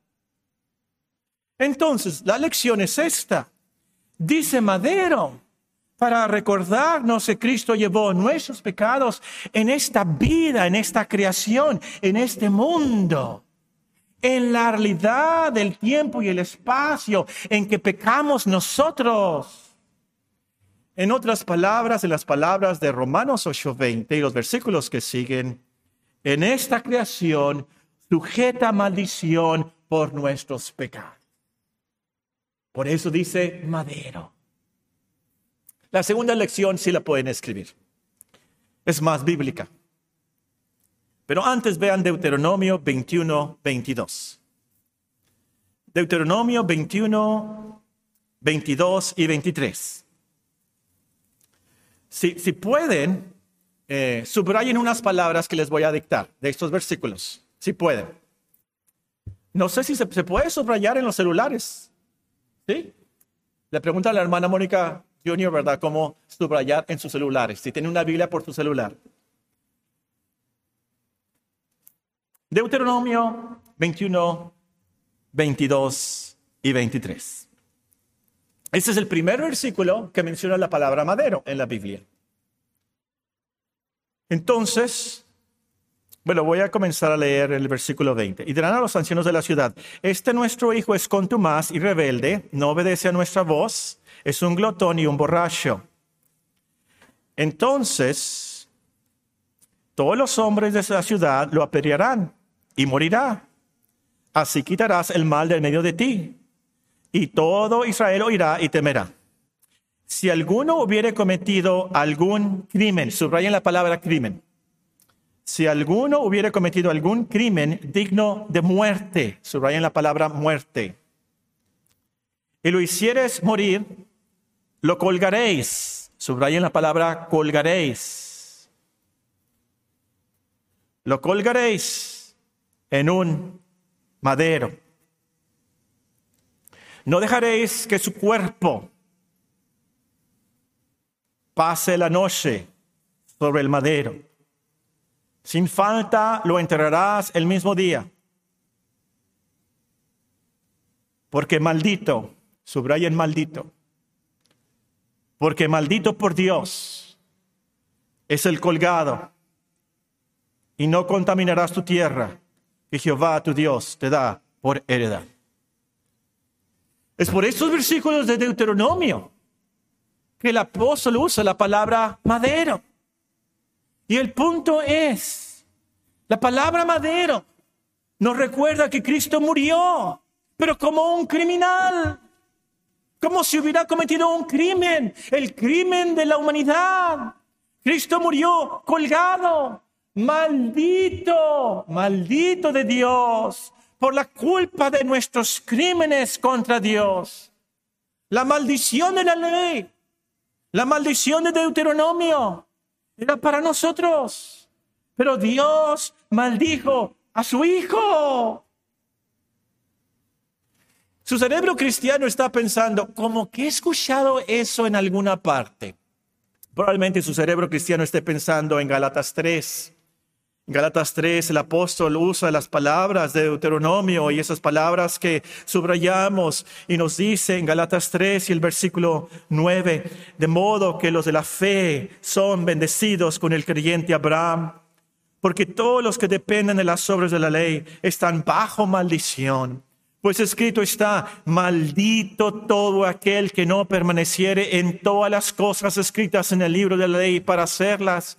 Entonces, 1.59 2.23
la 2.25 2.37
lección 2.37 2.79
es 2.79 2.97
esta. 2.99 3.49
Dice 4.17 4.61
Madero, 4.61 5.37
para 5.97 6.25
recordarnos 6.25 7.25
que 7.25 7.37
Cristo 7.37 7.75
llevó 7.75 8.13
nuestros 8.13 8.61
pecados 8.61 9.21
en 9.51 9.67
esta 9.67 10.05
vida, 10.05 10.67
en 10.67 10.75
esta 10.75 11.05
creación, 11.05 11.81
en 12.01 12.15
este 12.15 12.49
mundo, 12.49 13.43
en 14.21 14.51
la 14.51 14.71
realidad 14.71 15.51
del 15.51 15.77
tiempo 15.77 16.21
y 16.21 16.29
el 16.29 16.39
espacio 16.39 17.25
en 17.49 17.67
que 17.67 17.79
pecamos 17.79 18.47
nosotros. 18.47 19.75
En 20.95 21.11
otras 21.11 21.43
palabras, 21.43 22.03
en 22.03 22.09
las 22.09 22.25
palabras 22.25 22.79
de 22.79 22.91
Romanos 22.91 23.45
8:20 23.45 24.17
y 24.17 24.19
los 24.19 24.33
versículos 24.33 24.89
que 24.89 25.01
siguen, 25.01 25.61
en 26.23 26.43
esta 26.43 26.81
creación 26.81 27.67
sujeta 28.09 28.71
maldición 28.71 29.71
por 29.87 30.13
nuestros 30.13 30.71
pecados. 30.71 31.17
Por 32.71 32.87
eso 32.87 33.09
dice 33.09 33.61
madero. 33.65 34.33
La 35.91 36.03
segunda 36.03 36.35
lección 36.35 36.77
sí 36.77 36.91
la 36.91 36.99
pueden 36.99 37.27
escribir. 37.27 37.75
Es 38.85 39.01
más 39.01 39.23
bíblica. 39.23 39.67
Pero 41.27 41.45
antes 41.45 41.77
vean 41.77 42.01
Deuteronomio 42.01 42.79
21, 42.79 43.59
22. 43.61 44.39
Deuteronomio 45.93 46.63
21, 46.63 47.83
22 48.39 49.13
y 49.17 49.27
23. 49.27 50.05
Si, 52.09 52.51
pueden, 52.53 53.33
eh, 53.89 54.23
subrayen 54.25 54.77
unas 54.77 55.01
palabras 55.01 55.49
que 55.49 55.57
les 55.57 55.69
voy 55.69 55.83
a 55.83 55.91
dictar 55.91 56.29
de 56.39 56.49
estos 56.49 56.71
versículos. 56.71 57.43
Si 57.59 57.73
pueden. 57.73 58.07
No 59.51 59.67
sé 59.67 59.83
si 59.83 59.95
se, 59.97 60.07
se 60.09 60.23
puede 60.23 60.49
subrayar 60.49 60.97
en 60.97 61.03
los 61.03 61.17
celulares. 61.17 61.91
¿Sí? 62.65 62.93
Le 63.69 63.81
pregunta 63.81 64.11
a 64.11 64.13
la 64.13 64.21
hermana 64.21 64.47
Mónica 64.47 65.03
Junior, 65.25 65.51
¿verdad? 65.51 65.77
Cómo 65.77 66.15
subrayar 66.27 66.85
en 66.87 66.99
sus 66.99 67.11
celulares. 67.11 67.59
Si 67.59 67.73
tiene 67.73 67.89
una 67.89 68.05
Biblia 68.05 68.29
por 68.29 68.45
su 68.45 68.53
celular. 68.53 68.95
Deuteronomio 72.49 73.61
21, 73.75 74.53
22 75.33 76.37
y 76.61 76.71
23. 76.71 77.49
Este 78.71 78.91
es 78.91 78.97
el 78.97 79.07
primer 79.07 79.41
versículo 79.41 80.11
que 80.13 80.23
menciona 80.23 80.57
la 80.57 80.69
palabra 80.69 81.03
madero 81.03 81.43
en 81.45 81.57
la 81.57 81.65
Biblia. 81.65 82.01
Entonces, 84.29 85.25
bueno, 86.23 86.45
voy 86.45 86.61
a 86.61 86.71
comenzar 86.71 87.11
a 87.11 87.17
leer 87.17 87.51
el 87.51 87.67
versículo 87.67 88.15
20. 88.15 88.43
Y 88.47 88.53
dirán 88.53 88.73
a 88.73 88.79
los 88.79 88.95
ancianos 88.95 89.25
de 89.25 89.33
la 89.33 89.41
ciudad, 89.41 89.75
este 90.01 90.33
nuestro 90.33 90.71
hijo 90.71 90.95
es 90.95 91.09
contumaz 91.09 91.71
y 91.71 91.79
rebelde, 91.79 92.47
no 92.53 92.69
obedece 92.69 93.09
a 93.09 93.11
nuestra 93.11 93.41
voz, 93.41 93.99
es 94.23 94.41
un 94.41 94.55
glotón 94.55 94.99
y 94.99 95.05
un 95.05 95.17
borracho. 95.17 95.83
Entonces, 97.35 98.69
todos 99.95 100.17
los 100.17 100.39
hombres 100.39 100.73
de 100.73 100.79
esa 100.79 101.03
ciudad 101.03 101.51
lo 101.51 101.61
apedrearán 101.61 102.36
y 102.77 102.85
morirá. 102.85 103.43
Así 104.33 104.63
quitarás 104.63 105.09
el 105.09 105.25
mal 105.25 105.49
del 105.49 105.61
medio 105.61 105.81
de 105.81 105.91
ti, 105.91 106.37
y 107.11 107.27
todo 107.27 107.83
Israel 107.85 108.21
oirá 108.21 108.61
y 108.61 108.69
temerá. 108.69 109.11
Si 110.05 110.29
alguno 110.29 110.77
hubiere 110.77 111.13
cometido 111.13 111.89
algún 111.93 112.61
crimen, 112.71 113.11
subrayen 113.11 113.51
la 113.51 113.63
palabra 113.63 113.99
crimen, 113.99 114.41
si 115.43 115.65
alguno 115.65 116.19
hubiere 116.19 116.51
cometido 116.51 116.91
algún 116.91 117.25
crimen 117.25 117.79
digno 117.83 118.45
de 118.49 118.61
muerte, 118.61 119.39
subrayen 119.41 119.81
la 119.81 119.91
palabra 119.91 120.29
muerte, 120.29 120.95
y 122.61 122.69
lo 122.69 122.79
hicieres 122.79 123.43
morir, 123.43 123.85
lo 124.81 124.97
colgaréis, 124.99 126.11
subrayen 126.17 126.61
la 126.61 126.71
palabra 126.71 127.27
colgaréis, 127.27 128.69
lo 131.05 131.21
colgaréis 131.21 132.16
en 132.89 133.09
un 133.09 133.61
madero. 134.21 134.77
No 137.05 137.19
dejaréis 137.19 137.87
que 137.87 137.99
su 137.99 138.13
cuerpo 138.13 138.89
pase 141.53 141.97
la 141.97 142.09
noche 142.09 142.67
sobre 143.39 143.61
el 143.61 143.69
madero. 143.69 144.15
Sin 145.43 145.67
falta 145.67 146.41
lo 146.43 146.59
enterrarás 146.59 147.31
el 147.33 147.45
mismo 147.45 147.73
día. 147.75 148.09
Porque 151.29 151.59
maldito, 151.59 152.35
subrayen 152.63 153.15
maldito, 153.15 153.71
porque 155.37 155.67
maldito 155.67 156.17
por 156.17 156.35
Dios 156.35 157.17
es 158.27 158.45
el 158.45 158.59
colgado, 158.59 159.31
y 160.77 160.87
no 160.87 161.07
contaminarás 161.07 161.71
tu 161.71 161.83
tierra 161.83 162.39
que 162.89 162.99
Jehová 162.99 163.41
tu 163.41 163.53
Dios 163.53 163.97
te 163.97 164.09
da 164.09 164.41
por 164.61 164.83
heredad. 164.87 165.23
Es 167.17 167.29
por 167.29 167.45
estos 167.45 167.71
versículos 167.71 168.27
de 168.27 168.37
Deuteronomio 168.37 169.31
que 170.37 170.49
el 170.49 170.57
apóstol 170.57 171.17
usa 171.17 171.43
la 171.43 171.57
palabra 171.57 172.19
madero. 172.23 172.81
Y 174.07 174.17
el 174.17 174.31
punto 174.33 174.81
es, 174.81 175.65
la 176.27 176.39
palabra 176.39 176.85
madero 176.85 177.43
nos 178.19 178.37
recuerda 178.37 178.89
que 178.89 179.03
Cristo 179.03 179.41
murió, 179.41 180.21
pero 180.55 180.77
como 180.77 181.15
un 181.15 181.25
criminal, 181.25 182.19
como 183.19 183.43
si 183.43 183.59
hubiera 183.59 183.85
cometido 183.85 184.29
un 184.29 184.45
crimen, 184.45 185.13
el 185.31 185.53
crimen 185.53 186.15
de 186.15 186.25
la 186.25 186.37
humanidad. 186.37 187.35
Cristo 187.83 188.19
murió 188.19 188.81
colgado, 188.85 189.81
maldito, 190.17 191.85
maldito 191.87 192.73
de 192.73 192.83
Dios, 192.83 193.71
por 193.99 194.13
la 194.13 194.25
culpa 194.25 194.89
de 194.89 195.03
nuestros 195.03 195.61
crímenes 195.63 196.37
contra 196.37 196.79
Dios. 196.79 197.51
La 198.29 198.43
maldición 198.43 199.15
de 199.15 199.23
la 199.23 199.35
ley, 199.35 199.89
la 200.71 200.85
maldición 200.85 201.43
de 201.43 201.51
Deuteronomio 201.51 202.67
era 203.15 203.37
para 203.37 203.61
nosotros. 203.61 204.69
Pero 205.15 205.37
Dios 205.37 206.13
maldijo 206.29 207.15
a 207.33 207.43
su 207.43 207.63
Hijo. 207.63 208.65
Su 211.23 211.37
cerebro 211.37 211.75
cristiano 211.75 212.25
está 212.25 212.51
pensando, 212.51 213.13
como 213.13 213.49
que 213.49 213.63
he 213.63 213.67
escuchado 213.67 214.39
eso 214.47 214.87
en 214.87 214.95
alguna 214.95 215.41
parte. 215.41 215.95
Probablemente 216.73 217.21
su 217.21 217.33
cerebro 217.33 217.69
cristiano 217.69 218.03
esté 218.03 218.21
pensando 218.21 218.79
en 218.79 218.87
Galatas 218.87 219.33
3, 219.33 219.96
Galatas 220.69 221.13
3, 221.13 221.51
el 221.51 221.57
apóstol 221.57 222.17
usa 222.17 222.51
las 222.51 222.67
palabras 222.67 223.31
de 223.31 223.43
Deuteronomio 223.43 224.31
y 224.31 224.39
esas 224.41 224.59
palabras 224.59 225.17
que 225.17 225.41
subrayamos 225.63 226.65
y 226.89 226.97
nos 226.97 227.15
dice 227.15 227.57
en 227.57 227.65
Galatas 227.65 228.11
3 228.11 228.49
y 228.49 228.51
el 228.51 228.59
versículo 228.59 229.29
9, 229.47 230.11
de 230.37 230.47
modo 230.47 230.97
que 230.97 231.09
los 231.09 231.23
de 231.23 231.31
la 231.31 231.43
fe 231.43 232.09
son 232.19 232.65
bendecidos 232.65 233.39
con 233.39 233.53
el 233.53 233.63
creyente 233.63 234.13
Abraham, 234.13 234.73
porque 235.39 235.65
todos 235.65 236.03
los 236.03 236.17
que 236.17 236.27
dependen 236.27 236.75
de 236.75 236.83
las 236.83 237.09
obras 237.09 237.31
de 237.31 237.39
la 237.39 237.49
ley 237.49 237.85
están 238.01 238.43
bajo 238.45 238.85
maldición. 238.85 239.81
Pues 240.19 240.41
escrito 240.41 240.81
está, 240.81 241.43
maldito 241.45 242.53
todo 242.53 243.05
aquel 243.05 243.53
que 243.53 243.65
no 243.65 243.85
permaneciere 243.85 244.79
en 244.79 244.99
todas 244.99 245.31
las 245.31 245.53
cosas 245.53 245.95
escritas 245.95 246.51
en 246.51 246.61
el 246.61 246.73
libro 246.73 246.97
de 246.97 247.07
la 247.07 247.19
ley 247.19 247.39
para 247.39 247.63
hacerlas 247.63 248.37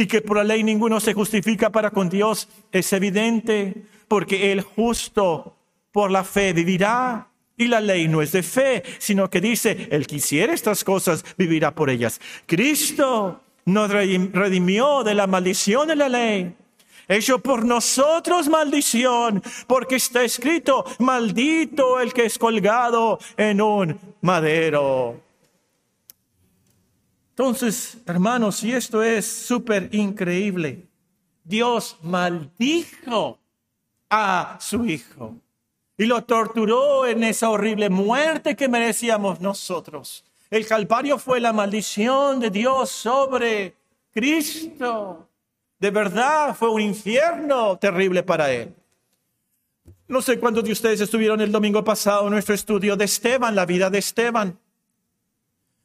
y 0.00 0.06
que 0.06 0.22
por 0.22 0.38
la 0.38 0.44
ley 0.44 0.64
ninguno 0.64 0.98
se 0.98 1.12
justifica 1.12 1.70
para 1.70 1.90
con 1.90 2.08
Dios 2.08 2.48
es 2.72 2.90
evidente, 2.94 3.84
porque 4.08 4.50
el 4.50 4.62
justo 4.62 5.56
por 5.92 6.10
la 6.10 6.24
fe 6.24 6.54
vivirá. 6.54 7.28
Y 7.58 7.66
la 7.66 7.82
ley 7.82 8.08
no 8.08 8.22
es 8.22 8.32
de 8.32 8.42
fe, 8.42 8.82
sino 8.98 9.28
que 9.28 9.42
dice, 9.42 9.88
el 9.90 10.06
que 10.06 10.16
hiciera 10.16 10.54
estas 10.54 10.82
cosas 10.82 11.22
vivirá 11.36 11.74
por 11.74 11.90
ellas. 11.90 12.18
Cristo 12.46 13.42
nos 13.66 13.90
redimió 13.90 15.04
de 15.04 15.14
la 15.14 15.26
maldición 15.26 15.88
de 15.88 15.96
la 15.96 16.08
ley. 16.08 16.54
hecho 17.06 17.40
por 17.40 17.66
nosotros 17.66 18.48
maldición, 18.48 19.42
porque 19.66 19.96
está 19.96 20.22
escrito, 20.22 20.86
maldito 21.00 22.00
el 22.00 22.14
que 22.14 22.24
es 22.24 22.38
colgado 22.38 23.18
en 23.36 23.60
un 23.60 24.00
madero. 24.22 25.29
Entonces, 27.40 27.96
hermanos, 28.04 28.62
y 28.64 28.72
esto 28.74 29.02
es 29.02 29.24
súper 29.26 29.88
increíble, 29.94 30.86
Dios 31.42 31.96
maldijo 32.02 33.38
a 34.10 34.58
su 34.60 34.84
Hijo 34.84 35.36
y 35.96 36.04
lo 36.04 36.22
torturó 36.24 37.06
en 37.06 37.24
esa 37.24 37.48
horrible 37.48 37.88
muerte 37.88 38.54
que 38.54 38.68
merecíamos 38.68 39.40
nosotros. 39.40 40.22
El 40.50 40.66
Calvario 40.66 41.16
fue 41.16 41.40
la 41.40 41.54
maldición 41.54 42.40
de 42.40 42.50
Dios 42.50 42.90
sobre 42.90 43.74
Cristo. 44.12 45.26
De 45.78 45.90
verdad 45.90 46.54
fue 46.54 46.68
un 46.68 46.82
infierno 46.82 47.78
terrible 47.78 48.22
para 48.22 48.52
él. 48.52 48.74
No 50.08 50.20
sé 50.20 50.38
cuántos 50.38 50.62
de 50.64 50.72
ustedes 50.72 51.00
estuvieron 51.00 51.40
el 51.40 51.50
domingo 51.50 51.82
pasado 51.82 52.26
en 52.26 52.32
nuestro 52.32 52.54
estudio 52.54 52.98
de 52.98 53.06
Esteban, 53.06 53.54
la 53.54 53.64
vida 53.64 53.88
de 53.88 53.96
Esteban. 53.96 54.58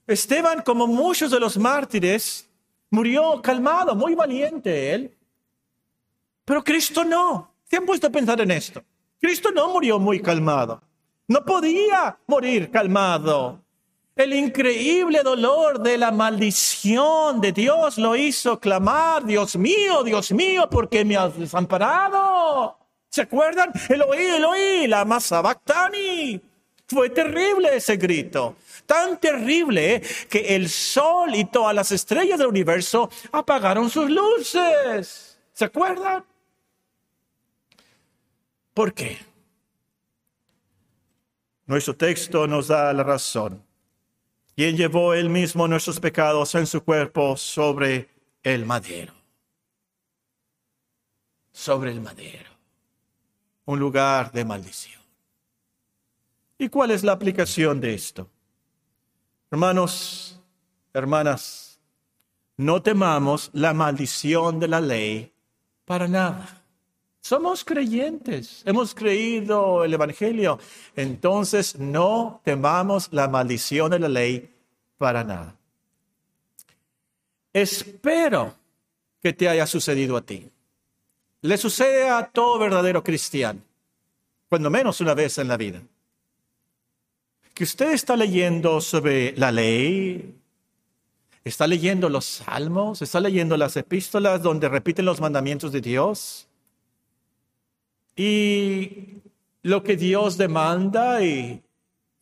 Esteban, 0.07 0.61
como 0.61 0.87
muchos 0.87 1.31
de 1.31 1.39
los 1.39 1.57
mártires, 1.57 2.47
murió 2.91 3.41
calmado, 3.41 3.95
muy 3.95 4.13
valiente 4.15 4.93
él. 4.93 5.17
Pero 6.45 6.63
Cristo 6.63 7.03
no. 7.03 7.51
¿Se 7.63 7.77
han 7.77 7.85
puesto 7.85 8.07
a 8.07 8.11
pensar 8.11 8.39
en 8.41 8.51
esto? 8.51 8.83
Cristo 9.19 9.51
no 9.51 9.69
murió 9.69 9.97
muy 9.97 10.21
calmado. 10.21 10.81
No 11.27 11.43
podía 11.43 12.17
morir 12.27 12.69
calmado. 12.69 13.59
El 14.15 14.33
increíble 14.33 15.23
dolor 15.23 15.81
de 15.81 15.97
la 15.97 16.11
maldición 16.11 17.41
de 17.41 17.51
Dios 17.51 17.97
lo 17.97 18.15
hizo 18.15 18.59
clamar, 18.59 19.25
Dios 19.25 19.57
mío, 19.57 20.03
Dios 20.03 20.31
mío, 20.31 20.69
¿por 20.69 20.87
qué 20.87 21.03
me 21.03 21.17
has 21.17 21.37
desamparado? 21.37 22.77
¿Se 23.09 23.23
acuerdan? 23.23 23.73
Eloí, 23.89 24.23
Eloí, 24.23 24.87
la 24.87 25.03
masa 25.03 25.41
bactani. 25.41 26.39
Fue 26.87 27.09
terrible 27.09 27.75
ese 27.75 27.97
grito. 27.97 28.55
Tan 28.85 29.19
terrible 29.19 30.01
que 30.29 30.55
el 30.55 30.69
sol 30.69 31.35
y 31.35 31.45
todas 31.45 31.73
las 31.73 31.91
estrellas 31.91 32.37
del 32.37 32.47
universo 32.47 33.09
apagaron 33.31 33.89
sus 33.89 34.09
luces. 34.09 35.39
¿Se 35.53 35.65
acuerdan? 35.65 36.23
¿Por 38.73 38.93
qué? 38.93 39.17
Nuestro 41.65 41.95
texto 41.95 42.45
nos 42.45 42.67
da 42.67 42.93
la 42.93 43.03
razón. 43.03 43.63
Quien 44.55 44.77
llevó 44.77 45.13
él 45.13 45.29
mismo 45.29 45.67
nuestros 45.67 45.99
pecados 45.99 46.53
en 46.55 46.67
su 46.67 46.83
cuerpo 46.83 47.35
sobre 47.35 48.09
el 48.43 48.65
madero. 48.65 49.13
Sobre 51.51 51.91
el 51.91 52.01
madero. 52.01 52.51
Un 53.65 53.79
lugar 53.79 54.31
de 54.31 54.45
maldición. 54.45 55.01
¿Y 56.57 56.69
cuál 56.69 56.91
es 56.91 57.03
la 57.03 57.13
aplicación 57.13 57.81
de 57.81 57.95
esto? 57.95 58.29
Hermanos, 59.51 60.39
hermanas, 60.93 61.79
no 62.57 62.81
temamos 62.81 63.49
la 63.53 63.73
maldición 63.73 64.59
de 64.59 64.67
la 64.67 64.81
ley 64.81 65.33
para 65.85 66.07
nada. 66.07 66.61
Somos 67.21 67.65
creyentes, 67.65 68.61
hemos 68.65 68.93
creído 68.93 69.83
el 69.83 69.93
Evangelio, 69.93 70.59
entonces 70.95 71.77
no 71.77 72.41
temamos 72.43 73.09
la 73.11 73.27
maldición 73.27 73.91
de 73.91 73.99
la 73.99 74.09
ley 74.09 74.53
para 74.97 75.23
nada. 75.23 75.55
Espero 77.51 78.53
que 79.21 79.33
te 79.33 79.49
haya 79.49 79.65
sucedido 79.65 80.17
a 80.17 80.21
ti. 80.21 80.49
Le 81.41 81.57
sucede 81.57 82.09
a 82.09 82.27
todo 82.27 82.59
verdadero 82.59 83.03
cristiano, 83.03 83.59
cuando 84.49 84.69
menos 84.69 85.01
una 85.01 85.13
vez 85.13 85.37
en 85.37 85.47
la 85.47 85.57
vida. 85.57 85.81
Que 87.55 87.63
usted 87.63 87.93
está 87.93 88.17
leyendo 88.17 88.81
sobre 88.81 89.31
la 89.37 89.49
ley, 89.49 90.35
está 91.45 91.65
leyendo 91.65 92.09
los 92.09 92.25
salmos, 92.25 93.01
está 93.01 93.21
leyendo 93.21 93.55
las 93.55 93.77
epístolas 93.77 94.43
donde 94.43 94.67
repiten 94.67 95.05
los 95.05 95.21
mandamientos 95.21 95.71
de 95.71 95.79
Dios 95.79 96.49
y 98.13 99.21
lo 99.63 99.83
que 99.83 99.95
Dios 99.95 100.37
demanda 100.37 101.23
y 101.23 101.63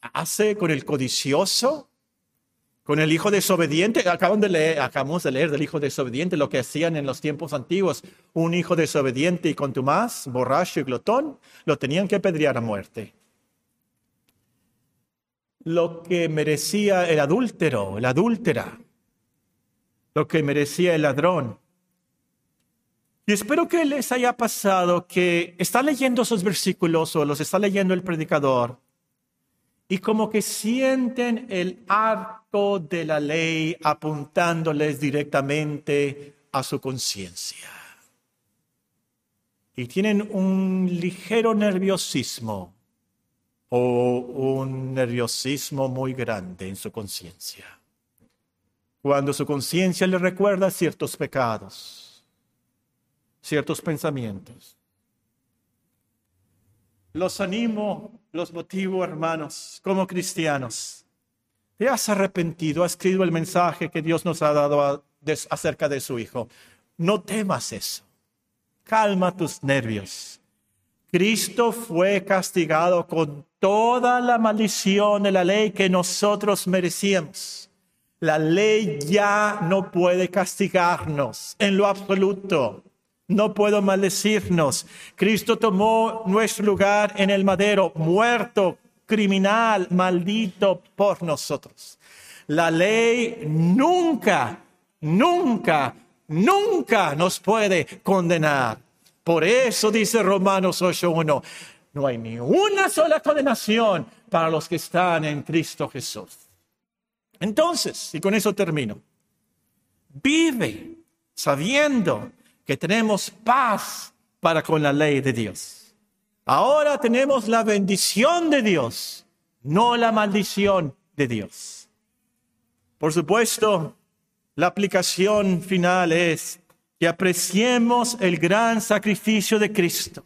hace 0.02 0.56
con 0.56 0.70
el 0.70 0.86
codicioso, 0.86 1.90
con 2.84 3.00
el 3.00 3.12
hijo 3.12 3.32
desobediente. 3.32 4.04
Leer, 4.04 4.82
acabamos 4.82 5.24
de 5.24 5.32
leer 5.32 5.50
del 5.50 5.64
hijo 5.64 5.80
desobediente 5.80 6.38
lo 6.38 6.48
que 6.48 6.60
hacían 6.60 6.96
en 6.96 7.08
los 7.08 7.22
tiempos 7.22 7.54
antiguos. 7.54 8.04
Un 8.34 8.54
hijo 8.54 8.76
desobediente 8.76 9.50
y 9.50 9.56
contumaz, 9.56 10.28
borracho 10.28 10.80
y 10.80 10.84
glotón, 10.84 11.40
lo 11.66 11.80
tenían 11.80 12.08
que 12.08 12.20
pedrear 12.20 12.56
a 12.56 12.62
muerte. 12.62 13.16
Lo 15.64 16.03
que 16.03 16.30
merecía 16.30 17.09
el 17.09 17.20
adúltero, 17.20 17.99
la 17.99 18.09
adúltera, 18.09 18.80
lo 20.14 20.28
que 20.28 20.43
merecía 20.43 20.95
el 20.95 21.03
ladrón, 21.03 21.59
y 23.26 23.32
espero 23.32 23.70
que 23.70 23.86
les 23.86 24.11
haya 24.11 24.36
pasado 24.36 25.07
que 25.07 25.55
está 25.57 25.82
leyendo 25.82 26.24
esos 26.24 26.43
versículos 26.43 27.16
o 27.16 27.24
los 27.24 27.39
está 27.39 27.57
leyendo 27.57 27.93
el 27.93 28.03
predicador 28.03 28.80
y 29.88 29.99
como 29.99 30.30
que 30.30 30.41
sienten 30.41 31.47
el 31.49 31.84
arco 31.88 32.80
de 32.80 33.05
la 33.05 33.22
ley 33.22 33.78
apuntándoles 33.82 34.99
directamente 34.99 36.36
a 36.51 36.64
su 36.64 36.82
conciencia. 36.82 37.70
Y 39.76 39.86
tienen 39.86 40.28
un 40.32 40.89
ligero 40.91 41.55
nerviosismo 41.55 42.72
o 43.76 44.17
un 44.19 44.93
nerviosismo 44.93 45.88
muy 45.88 46.13
grande 46.13 46.67
en 46.67 46.76
su 46.76 46.91
conciencia. 46.91 47.65
Cuando 49.01 49.34
su 49.34 49.45
conciencia 49.45 50.07
le 50.07 50.17
recuerda 50.17 50.69
ciertos 50.69 51.17
pecados 51.17 52.13
ciertos 53.43 53.82
pensamientos. 53.82 54.78
Los 57.11 57.39
animo, 57.41 58.19
los 58.32 58.51
motivo, 58.51 59.03
hermanos, 59.03 59.80
como 59.84 60.07
cristianos. 60.07 61.05
Te 61.78 61.88
has 61.88 62.09
arrepentido, 62.09 62.84
has 62.84 62.93
escrito 62.93 63.24
el 63.24 63.32
mensaje 63.32 63.91
que 63.91 64.01
Dios 64.01 64.26
nos 64.26 64.41
ha 64.41 64.53
dado 64.53 65.03
acerca 65.49 65.89
de 65.89 65.99
su 65.99 66.17
Hijo. 66.17 66.47
No 66.97 67.21
temas 67.21 67.74
eso. 67.74 68.03
Calma 68.84 69.36
tus 69.36 69.61
nervios. 69.61 70.39
Cristo 71.14 71.72
fue 71.72 72.26
castigado 72.26 73.05
con 73.05 73.45
toda 73.59 74.20
la 74.20 74.39
maldición 74.39 75.22
de 75.22 75.32
la 75.32 75.43
ley 75.43 75.70
que 75.70 75.88
nosotros 75.88 76.68
merecíamos. 76.68 77.70
La 78.20 78.39
ley 78.39 78.97
ya 79.07 79.59
no 79.61 79.91
puede 79.91 80.28
castigarnos 80.30 81.55
en 81.59 81.78
lo 81.78 81.86
absoluto 81.86 82.84
no 83.28 83.53
puedo 83.53 83.82
maldecirnos. 83.82 84.86
Cristo 85.16 85.57
tomó 85.57 86.24
nuestro 86.26 86.66
lugar 86.66 87.14
en 87.18 87.30
el 87.30 87.43
madero, 87.43 87.91
muerto, 87.95 88.78
criminal, 89.05 89.88
maldito 89.91 90.82
por 90.95 91.24
nosotros. 91.24 91.97
La 92.47 92.70
ley 92.70 93.43
nunca, 93.47 94.59
nunca, 95.01 95.95
nunca 96.28 97.16
nos 97.16 97.39
puede 97.39 97.86
condenar. 98.03 98.83
Por 99.24 99.43
eso 99.43 99.89
dice 99.91 100.21
Romanos 100.21 100.82
8.1, 100.82 101.43
no 101.93 102.07
hay 102.07 102.17
ni 102.17 102.39
una 102.39 102.89
sola 102.89 103.19
condenación 103.19 104.05
para 104.30 104.49
los 104.49 104.67
que 104.67 104.76
están 104.76 105.24
en 105.26 105.43
Cristo 105.43 105.88
Jesús. 105.88 106.38
Entonces, 107.39 108.13
y 108.13 108.19
con 108.19 108.34
eso 108.34 108.53
termino, 108.53 108.99
vive 110.09 110.97
sabiendo 111.34 112.32
que 112.65 112.78
tenemos 112.78 113.30
paz 113.30 114.13
para 114.39 114.61
con 114.61 114.82
la 114.82 114.91
ley 114.91 115.21
de 115.21 115.34
Dios. 115.34 115.95
Ahora 116.45 116.97
tenemos 116.97 117.47
la 117.47 117.63
bendición 117.63 118.49
de 118.49 118.61
Dios, 118.61 119.26
no 119.61 119.95
la 119.95 120.11
maldición 120.11 120.95
de 121.15 121.28
Dios. 121.28 121.89
Por 122.97 123.13
supuesto, 123.13 123.95
la 124.55 124.67
aplicación 124.67 125.61
final 125.61 126.11
es 126.11 126.59
que 127.04 127.10
apreciemos 127.10 128.16
el 128.22 128.38
gran 128.38 128.80
sacrificio 128.80 129.60
de 129.60 129.74
Cristo, 129.74 130.24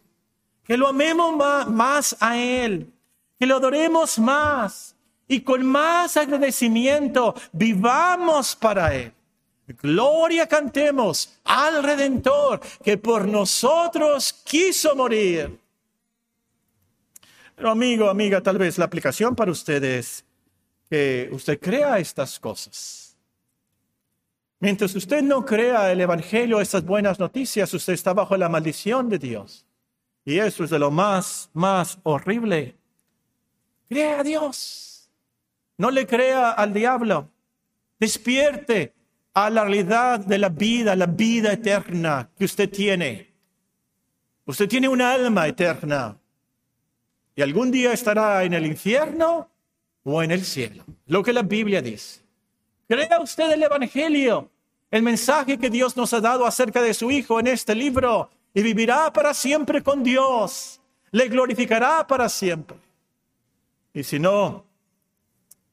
que 0.62 0.76
lo 0.76 0.86
amemos 0.86 1.66
más 1.66 2.16
a 2.20 2.38
Él, 2.38 2.88
que 3.36 3.46
lo 3.46 3.56
adoremos 3.56 4.16
más 4.20 4.94
y 5.26 5.40
con 5.40 5.66
más 5.66 6.16
agradecimiento 6.16 7.34
vivamos 7.50 8.54
para 8.54 8.94
Él. 8.94 9.12
Gloria 9.82 10.46
cantemos 10.46 11.40
al 11.42 11.82
Redentor 11.82 12.60
que 12.84 12.96
por 12.96 13.26
nosotros 13.26 14.32
quiso 14.44 14.94
morir. 14.94 15.58
Pero 17.56 17.72
amigo, 17.72 18.08
amiga, 18.08 18.40
tal 18.40 18.56
vez 18.56 18.78
la 18.78 18.84
aplicación 18.84 19.34
para 19.34 19.50
ustedes 19.50 20.24
que 20.88 21.28
usted 21.32 21.58
crea 21.58 21.98
estas 21.98 22.38
cosas. 22.38 23.07
Mientras 24.60 24.94
usted 24.96 25.22
no 25.22 25.44
crea 25.44 25.92
el 25.92 26.00
Evangelio, 26.00 26.60
estas 26.60 26.84
buenas 26.84 27.18
noticias, 27.18 27.72
usted 27.72 27.92
está 27.92 28.12
bajo 28.12 28.36
la 28.36 28.48
maldición 28.48 29.08
de 29.08 29.18
Dios. 29.18 29.64
Y 30.24 30.38
eso 30.38 30.64
es 30.64 30.70
de 30.70 30.78
lo 30.78 30.90
más, 30.90 31.48
más 31.54 31.98
horrible. 32.02 32.76
Crea 33.88 34.20
a 34.20 34.24
Dios. 34.24 35.10
No 35.76 35.90
le 35.90 36.06
crea 36.06 36.50
al 36.50 36.74
diablo. 36.74 37.30
Despierte 38.00 38.94
a 39.32 39.48
la 39.48 39.62
realidad 39.62 40.20
de 40.20 40.38
la 40.38 40.48
vida, 40.48 40.96
la 40.96 41.06
vida 41.06 41.52
eterna 41.52 42.28
que 42.36 42.44
usted 42.44 42.68
tiene. 42.68 43.32
Usted 44.44 44.68
tiene 44.68 44.88
un 44.88 45.00
alma 45.00 45.46
eterna. 45.46 46.18
Y 47.36 47.42
algún 47.42 47.70
día 47.70 47.92
estará 47.92 48.42
en 48.42 48.54
el 48.54 48.66
infierno 48.66 49.48
o 50.02 50.22
en 50.22 50.32
el 50.32 50.44
cielo. 50.44 50.84
Lo 51.06 51.22
que 51.22 51.32
la 51.32 51.42
Biblia 51.42 51.80
dice. 51.80 52.27
Crea 52.88 53.20
usted 53.20 53.52
el 53.52 53.62
Evangelio, 53.62 54.50
el 54.90 55.02
mensaje 55.02 55.58
que 55.58 55.68
Dios 55.68 55.94
nos 55.94 56.12
ha 56.14 56.20
dado 56.20 56.46
acerca 56.46 56.80
de 56.80 56.94
su 56.94 57.10
Hijo 57.10 57.38
en 57.38 57.48
este 57.48 57.74
libro 57.74 58.30
y 58.54 58.62
vivirá 58.62 59.12
para 59.12 59.34
siempre 59.34 59.82
con 59.82 60.02
Dios. 60.02 60.80
Le 61.10 61.28
glorificará 61.28 62.06
para 62.06 62.28
siempre. 62.30 62.78
Y 63.92 64.02
si 64.02 64.18
no, 64.18 64.64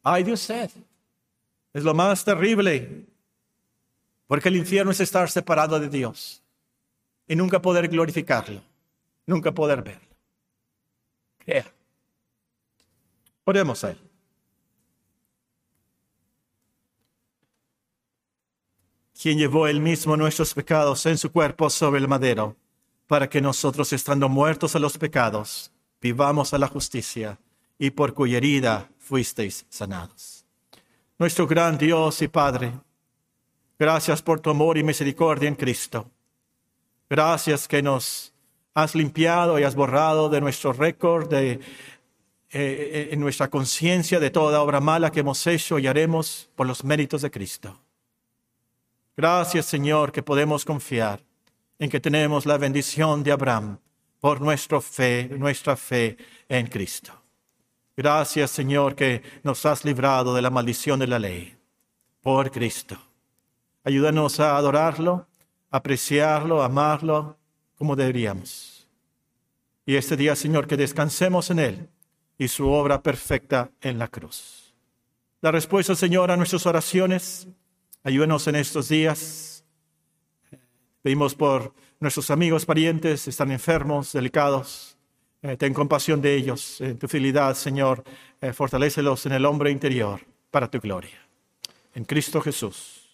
ay 0.03 0.23
de 0.23 0.33
usted. 0.33 0.69
Es 1.73 1.83
lo 1.83 1.93
más 1.93 2.23
terrible, 2.23 3.05
porque 4.27 4.49
el 4.49 4.57
infierno 4.57 4.91
es 4.91 4.99
estar 4.99 5.29
separado 5.29 5.79
de 5.79 5.89
Dios 5.89 6.41
y 7.27 7.35
nunca 7.35 7.61
poder 7.61 7.87
glorificarlo, 7.87 8.61
nunca 9.25 9.53
poder 9.53 9.81
verlo. 9.81 10.15
Crea. 11.39 11.65
Oremos 13.45 13.83
a 13.83 13.91
Él. 13.91 14.04
Quien 19.25 19.39
llevó 19.39 19.65
él 19.65 19.79
mismo 19.79 20.15
nuestros 20.15 20.53
pecados 20.53 21.03
en 21.07 21.17
su 21.17 21.31
cuerpo 21.31 21.71
sobre 21.71 21.99
el 21.99 22.07
madero, 22.07 22.55
para 23.07 23.27
que 23.27 23.41
nosotros, 23.41 23.91
estando 23.91 24.29
muertos 24.29 24.75
a 24.75 24.79
los 24.79 24.99
pecados, 24.99 25.71
vivamos 25.99 26.53
a 26.53 26.59
la 26.59 26.67
justicia, 26.67 27.39
y 27.79 27.89
por 27.89 28.13
cuya 28.13 28.37
herida 28.37 28.87
fuisteis 28.99 29.65
sanados. 29.67 30.45
Nuestro 31.17 31.47
gran 31.47 31.75
Dios 31.75 32.21
y 32.21 32.27
Padre, 32.27 32.73
gracias 33.79 34.21
por 34.21 34.41
tu 34.41 34.51
amor 34.51 34.77
y 34.77 34.83
misericordia 34.83 35.49
en 35.49 35.55
Cristo. 35.55 36.07
Gracias 37.09 37.67
que 37.67 37.81
nos 37.81 38.31
has 38.75 38.93
limpiado 38.93 39.57
y 39.57 39.63
has 39.63 39.73
borrado 39.73 40.29
de 40.29 40.39
nuestro 40.39 40.71
récord, 40.71 41.27
de 41.29 41.53
eh, 41.53 41.59
eh, 42.51 43.09
en 43.11 43.19
nuestra 43.21 43.49
conciencia 43.49 44.19
de 44.19 44.29
toda 44.29 44.61
obra 44.61 44.81
mala 44.81 45.11
que 45.11 45.21
hemos 45.21 45.47
hecho 45.47 45.79
y 45.79 45.87
haremos 45.87 46.47
por 46.55 46.67
los 46.67 46.83
méritos 46.83 47.23
de 47.23 47.31
Cristo. 47.31 47.75
Gracias, 49.17 49.65
Señor, 49.65 50.11
que 50.11 50.21
podemos 50.21 50.65
confiar 50.65 51.23
en 51.79 51.89
que 51.89 52.01
tenemos 52.01 52.45
la 52.45 52.57
bendición 52.57 53.23
de 53.23 53.31
Abraham 53.31 53.79
por 54.19 54.41
nuestra 54.41 54.81
fe, 54.81 55.29
nuestra 55.37 55.77
fe 55.77 56.17
en 56.49 56.67
Cristo. 56.67 57.13
Gracias, 57.95 58.51
Señor, 58.51 58.93
que 58.93 59.23
nos 59.43 59.65
has 59.65 59.85
librado 59.85 60.33
de 60.33 60.41
la 60.41 60.49
maldición 60.49 60.99
de 60.99 61.07
la 61.07 61.19
ley 61.19 61.55
por 62.21 62.51
Cristo. 62.51 62.97
Ayúdanos 63.85 64.39
a 64.41 64.57
adorarlo, 64.57 65.27
apreciarlo, 65.71 66.61
amarlo 66.61 67.37
como 67.77 67.95
deberíamos. 67.95 68.87
Y 69.85 69.95
este 69.95 70.17
día, 70.17 70.35
Señor, 70.35 70.67
que 70.67 70.75
descansemos 70.75 71.49
en 71.51 71.59
Él 71.59 71.89
y 72.37 72.49
su 72.49 72.67
obra 72.69 73.01
perfecta 73.01 73.69
en 73.79 73.97
la 73.97 74.09
cruz. 74.09 74.73
La 75.39 75.51
respuesta, 75.51 75.95
Señor, 75.95 76.31
a 76.31 76.37
nuestras 76.37 76.65
oraciones 76.65 77.47
Ayúdenos 78.05 78.45
en 78.45 78.53
estos 78.53 78.87
días. 78.87 79.63
Pedimos 81.01 81.33
por 81.33 81.73
nuestros 81.99 82.29
amigos, 82.29 82.63
parientes, 82.63 83.27
están 83.27 83.51
enfermos, 83.51 84.13
delicados. 84.13 84.95
Eh, 85.41 85.57
ten 85.57 85.73
compasión 85.73 86.21
de 86.21 86.35
ellos. 86.35 86.79
En 86.81 86.99
tu 86.99 87.07
fidelidad, 87.07 87.55
Señor, 87.55 88.03
eh, 88.41 88.53
en 89.25 89.31
el 89.31 89.45
hombre 89.47 89.71
interior 89.71 90.21
para 90.51 90.69
tu 90.69 90.79
gloria. 90.79 91.19
En 91.95 92.05
Cristo 92.05 92.39
Jesús. 92.41 93.04